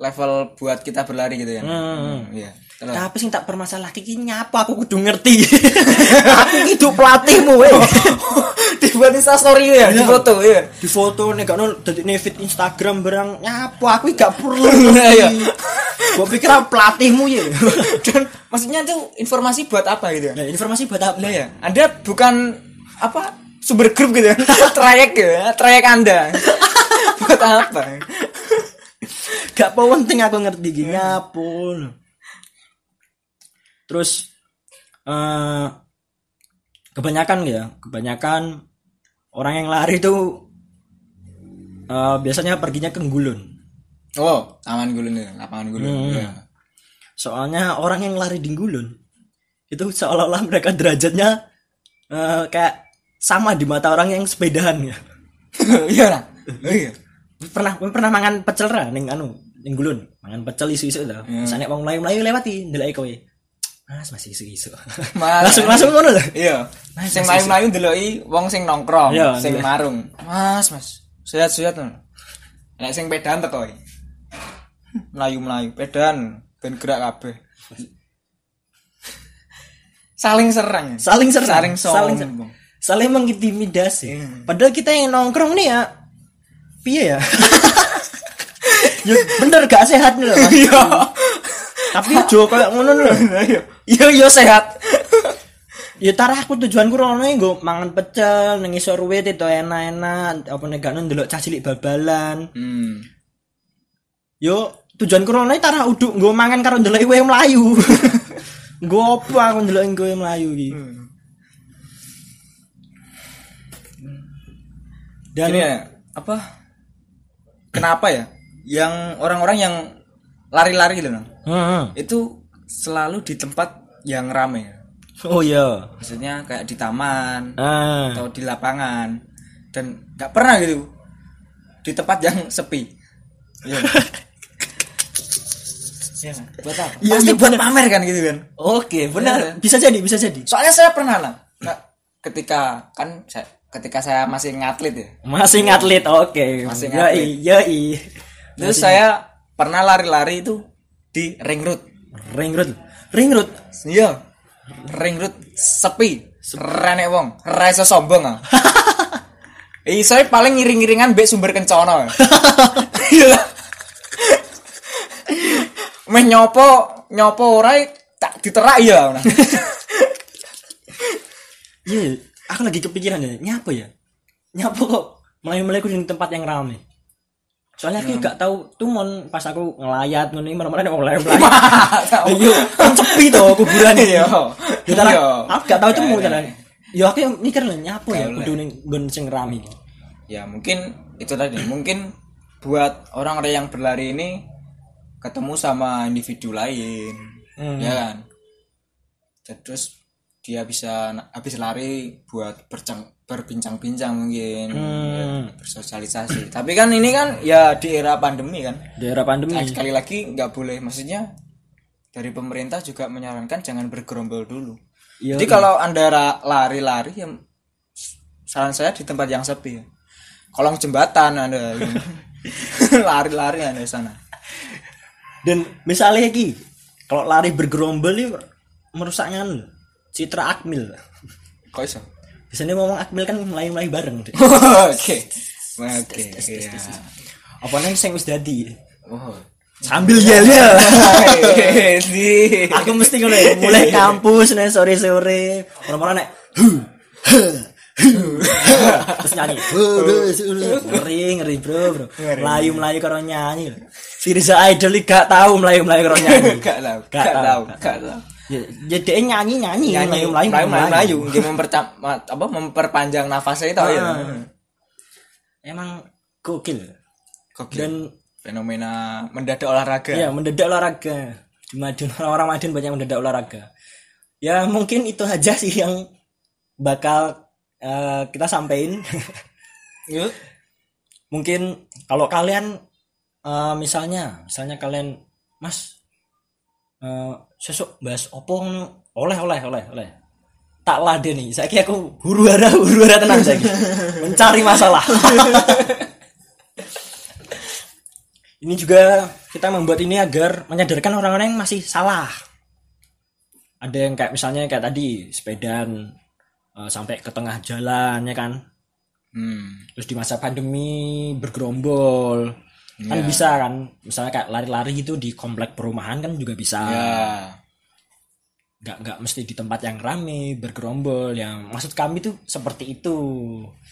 level 0.00 0.56
buat 0.56 0.80
kita 0.80 1.04
berlari 1.04 1.38
gitu 1.38 1.60
ya 1.60 1.62
Hmm. 1.62 2.32
iya 2.32 2.50
Terus. 2.80 2.96
tapi 2.96 3.16
sing 3.20 3.28
tak 3.28 3.44
permasalah 3.44 3.92
iki 3.92 4.16
nyapa 4.16 4.64
aku 4.64 4.72
kudu 4.84 4.96
ngerti 5.04 5.44
aku 6.40 6.56
hidup 6.72 6.96
pelatihmu 6.96 7.60
weh 7.60 7.68
dibuat 8.80 9.12
instastory 9.12 9.76
ya 9.76 9.92
di 9.92 10.02
foto 10.02 10.40
ya 10.40 10.64
di 10.66 10.88
foto 10.88 11.30
nih 11.36 11.44
gak 11.44 11.56
nol 11.60 11.70
dari 11.84 12.02
feed 12.16 12.40
Instagram 12.40 13.04
barang 13.04 13.28
nyapa 13.44 13.86
aku 14.00 14.16
gak 14.16 14.40
perlu. 14.40 14.64
Iya. 15.10 15.28
gue 16.16 16.26
pikir 16.26 16.48
pelatihmu 16.72 17.28
ya 17.28 17.44
dan 18.08 18.24
maksudnya 18.48 18.80
itu 18.82 18.96
informasi 19.20 19.68
buat 19.68 19.84
apa 19.84 20.10
gitu 20.16 20.32
ya? 20.32 20.34
Nah, 20.34 20.48
informasi 20.48 20.88
buat 20.88 20.98
apa? 20.98 21.16
Nah 21.20 21.28
ya, 21.28 21.46
Anda 21.60 21.92
bukan 22.02 22.56
apa 23.04 23.36
sumber 23.60 23.92
grup 23.92 24.16
gitu 24.16 24.32
ya, 24.32 24.36
trayek 24.76 25.12
ya, 25.12 25.52
trayek 25.54 25.84
Anda. 25.84 26.32
buat 27.20 27.40
apa? 27.40 28.00
gak 29.54 29.76
penting 29.76 30.24
aku 30.24 30.36
ngerti 30.40 30.68
gini 30.72 30.96
apa 30.96 31.44
terus 33.84 34.32
eh 35.04 35.66
kebanyakan 36.96 37.38
ya 37.44 37.62
kebanyakan 37.84 38.69
orang 39.32 39.54
yang 39.56 39.68
lari 39.68 39.96
itu 39.96 40.12
eh, 41.86 42.16
biasanya 42.18 42.56
perginya 42.56 42.90
ke 42.90 43.00
Gulun 43.02 43.46
Oh, 44.18 44.58
taman 44.66 44.90
gulun 44.90 45.14
ya, 45.14 45.30
lapangan 45.38 45.70
gulun. 45.70 46.10
Ya. 46.10 46.34
soalnya 47.14 47.78
orang 47.78 48.02
yang 48.02 48.18
lari 48.18 48.42
di 48.42 48.58
Gulun 48.58 48.90
itu 49.70 49.86
seolah-olah 49.86 50.42
mereka 50.42 50.74
derajatnya 50.74 51.46
eh, 52.10 52.42
kayak 52.50 52.90
sama 53.22 53.54
di 53.54 53.62
mata 53.62 53.94
orang 53.94 54.10
yang 54.10 54.26
sepedahan 54.26 54.82
ya 54.82 54.96
Iya 55.94 56.06
lah. 56.10 56.22
Iya. 56.66 56.90
pernah 57.54 57.78
pernah 57.78 58.10
mangan 58.10 58.34
pecel 58.42 58.66
ra 58.66 58.90
ning 58.90 59.06
anu 59.06 59.30
ning 59.62 59.78
Gulun 59.78 60.02
mangan 60.20 60.42
pecel 60.42 60.74
isu-isu 60.74 61.06
lho 61.06 61.22
sana 61.46 61.70
wong 61.70 61.86
mlayu-mlayu 61.86 62.26
lewati 62.26 62.66
ndelok 62.66 62.90
kowe 62.98 63.12
Mas 63.90 64.06
masih 64.08 64.30
isu-isu 64.30 64.70
Mas. 65.20 65.42
langsung 65.42 65.66
langsung 65.66 65.90
ngono 65.90 66.14
lho 66.14 66.22
Iya. 66.30 66.70
Sing 67.04 67.26
mlayu-mlayu 67.26 67.66
ndeloki 67.68 68.08
wong 68.24 68.46
sing 68.46 68.62
nongkrong, 68.62 69.10
Iya, 69.10 69.34
sing 69.36 69.58
ndelok. 69.58 69.66
marung. 69.66 69.96
Mas, 70.22 70.70
Mas. 70.70 70.86
Sehat-sehat 71.24 71.74
no. 71.74 71.90
Nek 72.76 72.92
sing 72.92 73.06
pedan 73.06 73.40
teko 73.40 73.66
iki. 73.66 73.74
Melayu-melayu, 75.10 75.70
pedan 75.72 76.16
ben 76.56 76.74
gerak 76.76 76.98
kabeh. 77.02 77.34
Saling 80.14 80.50
serang. 80.50 80.88
saling 80.96 81.30
serang 81.30 81.48
Saling 81.48 81.74
saling 81.74 82.16
sombong. 82.20 82.50
saling 82.78 83.08
mengintimidasi 83.08 84.06
Iya. 84.14 84.28
padahal 84.44 84.68
kita 84.70 84.90
yang 84.90 85.10
nongkrong 85.10 85.52
nih 85.52 85.66
ya 85.66 85.80
piye 86.80 87.02
ya 87.10 87.20
ya 89.08 89.12
bener 89.38 89.64
gak 89.66 89.84
sehat 89.84 90.16
nih 90.16 90.24
loh 90.26 90.36
Mas. 90.38 90.52
Tapi 91.90 92.12
jo 92.30 92.46
kayak 92.46 92.70
ngono 92.70 92.90
lho 92.94 93.12
Iya. 93.50 93.60
Iya, 93.86 94.06
iya 94.14 94.28
sehat. 94.30 94.64
ya 96.04 96.16
tar 96.16 96.32
aku 96.32 96.56
tujuanku 96.56 96.96
rono 96.96 97.20
nggo 97.20 97.60
mangan 97.60 97.92
pecel 97.92 98.56
nang 98.64 98.72
isor 98.72 99.04
wit 99.04 99.28
itu 99.28 99.44
enak-enak 99.44 100.48
apa 100.48 100.64
nek 100.64 100.80
gak 100.80 100.96
ndelok 100.96 101.28
cah 101.28 101.36
cilik 101.36 101.60
babalan 101.60 102.48
Hmm. 102.56 103.04
yo 104.40 104.72
tujuanku 104.96 105.28
rono 105.28 105.52
tar 105.60 105.84
uduk 105.84 106.16
nggo 106.16 106.32
mangan 106.32 106.64
karo 106.64 106.80
ndelok 106.80 107.04
kowe 107.04 107.20
mlayu 107.20 107.76
nggo 108.82 108.98
apa 109.20 109.40
aku 109.52 109.58
ndelok 109.68 109.84
kowe 109.92 110.12
mlayu 110.16 110.48
iki 110.56 110.70
dan 115.30 115.54
Ini 115.54 115.62
ya, 115.62 115.86
apa? 116.18 116.36
Kenapa 117.70 118.10
ya? 118.10 118.26
Yang 118.66 118.94
orang-orang 119.22 119.56
yang 119.62 119.74
lari-lari 120.50 120.98
gitu, 120.98 121.08
Nang. 121.08 121.26
Heeh. 121.42 121.84
Itu 121.96 122.42
selalu 122.66 123.22
di 123.22 123.34
tempat 123.34 123.68
yang 124.02 124.28
rame. 124.28 124.78
oh 125.22 125.40
iya 125.40 125.84
Maksudnya 125.94 126.40
kayak 126.42 126.64
di 126.64 126.74
taman 126.74 127.52
ah 127.54 128.08
atau 128.10 128.26
di 128.28 128.40
lapangan 128.40 129.20
dan 129.68 129.84
nggak 130.16 130.32
pernah 130.32 130.56
gitu 130.56 130.88
di 131.80 131.92
tempat 131.92 132.18
yang 132.20 132.36
sepi. 132.48 132.88
Iya. 133.62 133.78
Iya, 136.20 136.36
kan? 136.36 136.44
buat 136.60 136.76
apa? 136.76 136.96
Iya, 137.00 137.14
Pasti 137.16 137.26
iya, 137.26 137.34
buat 137.34 137.48
bener. 137.48 137.60
pamer 137.62 137.86
kan 137.88 138.00
gitu 138.04 138.20
kan. 138.22 138.36
oke 138.54 139.00
benar 139.08 139.38
Iya. 139.40 139.52
bisa 139.56 139.76
jadi 139.76 139.98
bisa 139.98 140.16
jadi 140.16 140.40
Soalnya 140.44 140.68
saya 140.68 140.90
pernah 140.92 141.16
lah. 141.16 141.32
Nah, 141.58 141.76
ketika 142.20 142.60
kan 142.92 143.24
saya, 143.24 143.48
ketika 143.70 144.04
saya 144.04 144.28
masih 144.28 144.52
ngatlet 144.52 144.94
ya. 144.94 145.08
masih 145.22 145.64
ngatlet 145.64 146.04
oke 146.04 146.46
Masih 146.68 146.88
yoi 146.88 146.92
ngatlet. 146.92 147.28
yoi 147.40 147.80
Terus 148.54 148.76
saya 148.76 149.29
pernah 149.60 149.84
lari-lari 149.84 150.40
itu 150.40 150.56
di 151.12 151.36
ring 151.44 151.60
road. 151.60 151.84
ring 152.32 152.56
road 152.56 152.72
ring 153.12 153.28
road 153.28 153.50
Iya. 153.84 154.16
Ring 154.96 155.20
road 155.20 155.36
sepi. 155.52 156.32
Renek 156.56 157.12
wong, 157.12 157.26
ra 157.44 157.68
iso 157.68 157.84
sombong 157.84 158.24
ah. 158.24 158.40
Eh, 159.90 160.04
saya 160.04 160.28
paling 160.28 160.56
ngiring-ngiringan 160.56 161.12
mbek 161.12 161.28
sumber 161.28 161.52
kencana. 161.52 162.08
Iya. 163.10 163.36
Meh 166.08 166.24
nyopo, 166.24 166.68
nyopo 167.10 167.44
ora 167.60 167.74
tak 168.16 168.38
diterak 168.38 168.78
ya. 168.80 169.18
Iya, 171.90 172.22
aku 172.46 172.60
lagi 172.62 172.78
kepikiran 172.78 173.18
ya, 173.18 173.34
nyapa 173.42 173.70
ya? 173.74 173.90
Nyapa 174.54 174.78
kok 174.78 175.04
melayu-melayu 175.42 175.90
di 175.90 176.06
tempat 176.06 176.28
yang 176.30 176.46
ramai? 176.46 176.78
Soalnya 177.80 178.04
aku 178.04 178.12
gak 178.20 178.36
tahu 178.36 178.68
tuh 178.76 178.84
mon 178.92 179.24
pas 179.32 179.40
aku 179.40 179.72
ngelayat 179.80 180.36
ngono 180.36 180.52
nek 180.52 180.92
mulai 180.92 181.16
mulai 181.16 181.16
iya 182.36 182.52
kan 182.76 182.92
sepi 182.92 183.32
to 183.32 183.56
kuburan. 183.56 183.96
Iya. 184.04 184.28
Ya, 184.84 184.92
karena 184.92 185.12
Iya. 185.16 185.28
aku 185.48 185.62
gak 185.64 185.80
tahu 185.80 185.92
temu 185.96 186.14
Gak 186.20 186.24
jalan 186.28 186.42
ya 186.92 187.04
aku 187.08 187.18
mikir 187.40 187.62
lah 187.64 187.78
nyapo 187.80 188.10
ya 188.12 188.28
kudu 188.28 188.52
ning 188.52 188.68
nggon 188.84 189.08
sing 189.08 189.32
rame 189.32 189.64
iki. 189.64 189.72
ya 190.28 190.44
mungkin 190.44 190.92
itu 191.16 191.32
tadi. 191.36 191.56
Mungkin 191.64 192.12
buat 192.60 193.16
orang-orang 193.16 193.64
yang 193.64 193.66
berlari 193.72 194.12
ini 194.12 194.44
ketemu 195.20 195.52
sama 195.56 196.04
individu 196.04 196.52
lain. 196.52 197.16
Hmm. 197.56 197.76
ya 197.80 197.92
kan? 197.96 198.16
Terus 199.64 199.99
dia 200.40 200.64
bisa 200.64 201.12
habis 201.36 201.60
lari 201.60 202.24
buat 202.24 202.64
bercang 202.72 203.12
berbincang-bincang 203.28 204.12
mungkin 204.16 204.68
ya, 204.74 205.52
bersosialisasi. 205.54 206.48
Tapi 206.56 206.72
kan 206.74 206.90
ini 206.90 207.12
kan 207.12 207.38
ya 207.44 207.76
di 207.76 207.94
era 207.94 208.16
pandemi 208.16 208.64
kan? 208.64 208.74
Daerah 208.98 209.22
pandemi. 209.22 209.54
Nah, 209.54 209.68
sekali 209.68 209.92
lagi 209.92 210.32
nggak 210.32 210.50
boleh. 210.50 210.80
Maksudnya 210.82 211.30
dari 212.10 212.34
pemerintah 212.34 212.82
juga 212.82 213.06
menyarankan 213.06 213.62
jangan 213.62 213.86
bergerombol 213.86 214.48
dulu. 214.48 214.74
Iya, 215.20 215.36
jadi 215.36 215.46
kalau 215.46 215.76
anda 215.76 216.08
lari-lari 216.42 217.12
ya 217.12 217.28
saran 218.48 218.74
saya 218.74 218.90
di 218.96 219.04
tempat 219.06 219.28
yang 219.30 219.44
sepi 219.44 219.78
ya. 219.78 219.84
kolong 220.50 220.80
jembatan 220.80 221.38
anda 221.38 221.78
lari-lari 223.12 223.62
anda 223.62 223.84
di 223.84 223.86
sana. 223.86 224.10
Dan 225.46 225.62
misalnya 225.86 226.26
iki 226.26 226.56
kalau 227.06 227.28
lari 227.28 227.54
bergerombol 227.54 228.10
ini 228.16 228.34
merusaknya 228.96 229.46
citra 230.10 230.58
akmil. 230.58 230.90
Kok 231.70 231.82
iso? 231.86 232.00
Biasanya 232.50 232.74
ngomong 232.74 232.98
akmil 232.98 233.24
kan 233.24 233.36
mulai-mulai 233.46 233.86
bareng 233.86 234.16
oke. 234.26 234.34
Oke 235.80 236.22
iya. 236.50 236.68
apa 237.62 237.76
nih 237.80 237.96
sing 237.96 238.12
wis 238.12 238.26
dadi? 238.26 238.68
Oh. 239.08 239.32
Sambil 239.80 240.20
yel 240.20 240.44
yel. 240.44 240.76
Aku 242.82 242.90
mesti 242.92 243.16
ngono 243.16 243.32
ya, 243.32 243.56
mulai 243.56 243.88
kampus 243.96 244.52
nih 244.52 244.68
sore 244.68 244.92
sore 244.98 245.64
orang-orang 245.88 246.20
nek 246.20 246.28
terus 249.20 249.32
nyanyi 249.36 249.56
ngeri 250.84 251.20
ngeri 251.40 251.56
bro 251.60 251.84
bro. 251.96 252.06
Melayu 252.16 252.70
melayu 252.76 252.98
karo 253.00 253.20
nyanyi 253.20 253.72
si 254.20 254.32
Riza 254.32 254.56
Idol 254.72 255.00
gak 255.04 255.28
tahu 255.28 255.60
melayu 255.60 255.84
melayu 255.84 256.02
karo 256.08 256.16
nyanyi. 256.16 256.50
Gak 256.60 256.80
tahu 256.80 257.00
Gak 257.12 257.32
tahu, 257.32 257.62
gak 257.76 257.98
tahu 258.04 258.20
ya 258.50 258.60
ya 258.90 258.98
dia 258.98 259.18
nyanyi 259.22 259.54
nyanyi. 259.62 259.88
Nyanyi 259.94 260.26
melayu 260.26 260.48
melayu 260.50 260.66
melayu 260.68 260.88
melayu 260.90 261.16
nggih 261.30 261.42
mempercam 261.46 261.84
apa 262.02 262.44
memperpanjang 262.50 263.26
nafasnya 263.30 263.70
itu 263.70 263.82
ya 263.94 264.02
Ah. 264.02 264.42
emang 265.62 266.02
gokil. 266.42 266.80
Gokil. 267.54 267.78
dan 267.78 267.92
fenomena 268.42 269.22
mendadak 269.30 269.68
olahraga. 269.68 270.12
Ya 270.16 270.28
mendadak 270.34 270.66
olahraga. 270.66 271.16
Di 271.70 271.76
Madiun 271.78 272.10
orang-orang 272.18 272.46
Madiun 272.56 272.72
banyak 272.74 272.90
mendadak 272.98 273.18
olahraga. 273.22 273.62
Ya 274.40 274.64
mungkin 274.66 275.04
itu 275.06 275.22
aja 275.22 275.52
sih 275.54 275.70
yang 275.70 276.08
bakal 276.80 277.36
eh, 277.78 278.24
kita 278.32 278.48
sampaikan 278.48 279.04
Yuk. 280.16 280.32
mungkin 281.28 281.86
kalau 282.08 282.24
kalian 282.26 282.80
eh, 283.44 283.74
misalnya 283.76 284.42
misalnya 284.48 284.80
kalian 284.80 285.20
mas 285.60 286.00
eh 287.04 287.36
sesuk 287.60 288.00
bahas 288.00 288.32
opo 288.32 288.64
ngono? 288.64 289.04
Oleh 289.20 289.36
oleh 289.36 289.60
oleh 289.60 289.84
oleh. 289.92 290.08
Tak 290.80 290.98
lade 291.04 291.36
nih 291.36 291.52
saya 291.52 291.68
aku 291.84 292.16
huru 292.24 292.48
hara 292.48 292.72
huru 292.72 293.04
hara 293.04 293.20
tenang 293.20 293.44
saya 293.44 293.60
mencari 294.24 294.64
masalah. 294.64 295.04
Ini 298.60 298.76
juga 298.76 299.24
kita 299.56 299.72
membuat 299.72 300.04
ini 300.04 300.20
agar 300.20 300.68
menyadarkan 300.68 301.16
orang-orang 301.16 301.48
yang 301.48 301.64
masih 301.64 301.80
salah. 301.80 302.28
Ada 303.80 304.04
yang 304.04 304.12
kayak 304.12 304.36
misalnya 304.36 304.68
kayak 304.68 304.84
tadi 304.92 305.32
sepedaan 305.32 306.12
eh, 306.76 306.88
sampai 306.92 307.24
ke 307.24 307.32
tengah 307.32 307.56
jalan 307.64 308.20
ya 308.20 308.36
kan? 308.36 308.60
Hmm. 309.30 309.86
terus 309.94 310.10
di 310.10 310.18
masa 310.18 310.42
pandemi 310.42 311.30
bergerombol 311.38 312.50
kan 313.00 313.16
Iya. 313.16 313.24
bisa 313.24 313.48
kan 313.56 313.72
misalnya 314.04 314.30
kayak 314.30 314.48
lari-lari 314.52 314.92
gitu 314.92 315.16
di 315.16 315.32
komplek 315.32 315.72
perumahan 315.72 316.20
kan 316.20 316.36
juga 316.36 316.52
bisa. 316.52 316.78
Ya 316.90 317.56
nggak 318.80 318.96
nggak 319.04 319.18
mesti 319.20 319.44
di 319.44 319.52
tempat 319.52 319.84
yang 319.84 320.00
rame 320.00 320.56
bergerombol 320.56 321.36
yang 321.36 321.68
maksud 321.68 321.92
kami 321.92 322.24
tuh 322.24 322.40
seperti 322.48 322.96
itu. 322.96 323.16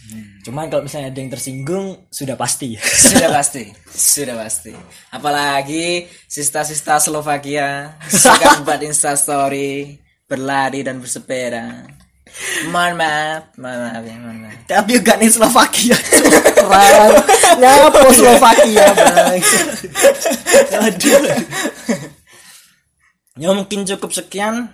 Hmm. 0.09 0.40
cuman 0.40 0.73
kalau 0.73 0.81
misalnya 0.88 1.12
ada 1.12 1.21
yang 1.21 1.29
tersinggung 1.29 2.09
sudah 2.09 2.33
pasti. 2.40 2.73
Sudah 3.09 3.29
pasti 3.29 3.68
sudah 3.92 4.33
pasti. 4.40 4.73
Apalagi 5.12 6.09
sista-sista 6.25 6.97
Slovakia 6.97 7.92
suka 8.09 8.64
buat 8.64 8.81
instastory 8.81 10.01
berlari 10.25 10.81
dan 10.81 11.05
bersepeda 11.05 11.85
mohon 12.71 12.95
maaf 12.99 13.43
mohon 13.57 13.79
maaf 13.88 14.03
ya 14.05 14.17
mohon 14.21 14.38
maaf. 14.45 14.59
Tapi 14.69 15.01
juga 15.01 15.14
nih 15.17 15.31
Slovakia. 15.31 15.97
Keren 16.59 17.11
nyapa 17.59 18.01
Slovakia 18.12 18.85
bang 18.95 19.41
aduh 20.79 21.23
ya 23.38 23.49
mungkin 23.55 23.87
cukup 23.87 24.11
sekian 24.11 24.69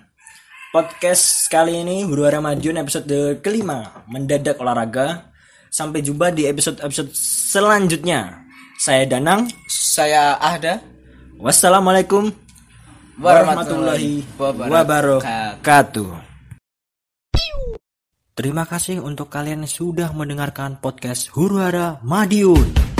podcast 0.75 1.47
kali 1.47 1.85
ini. 1.85 2.03
Huru 2.03 2.27
Hara 2.27 2.43
Madiun 2.43 2.81
episode 2.81 3.39
kelima 3.39 4.03
mendadak 4.09 4.59
olahraga. 4.59 5.31
Sampai 5.71 5.99
jumpa 5.99 6.31
di 6.31 6.47
episode 6.47 6.79
episode 6.79 7.11
selanjutnya. 7.51 8.47
Saya 8.79 9.03
Danang. 9.07 9.51
Saya 9.67 10.39
Ahda. 10.39 10.79
Wassalamualaikum 11.35 12.31
warahmatullahi 13.19 14.23
wabarakatuh 14.39 16.34
Terima 18.35 18.67
kasih 18.67 18.99
untuk 18.99 19.31
kalian 19.31 19.63
yang 19.63 19.71
sudah 19.71 20.11
mendengarkan 20.11 20.75
podcast 20.83 21.31
Huru 21.31 21.63
Hara 21.63 22.03
Madiun. 22.03 22.94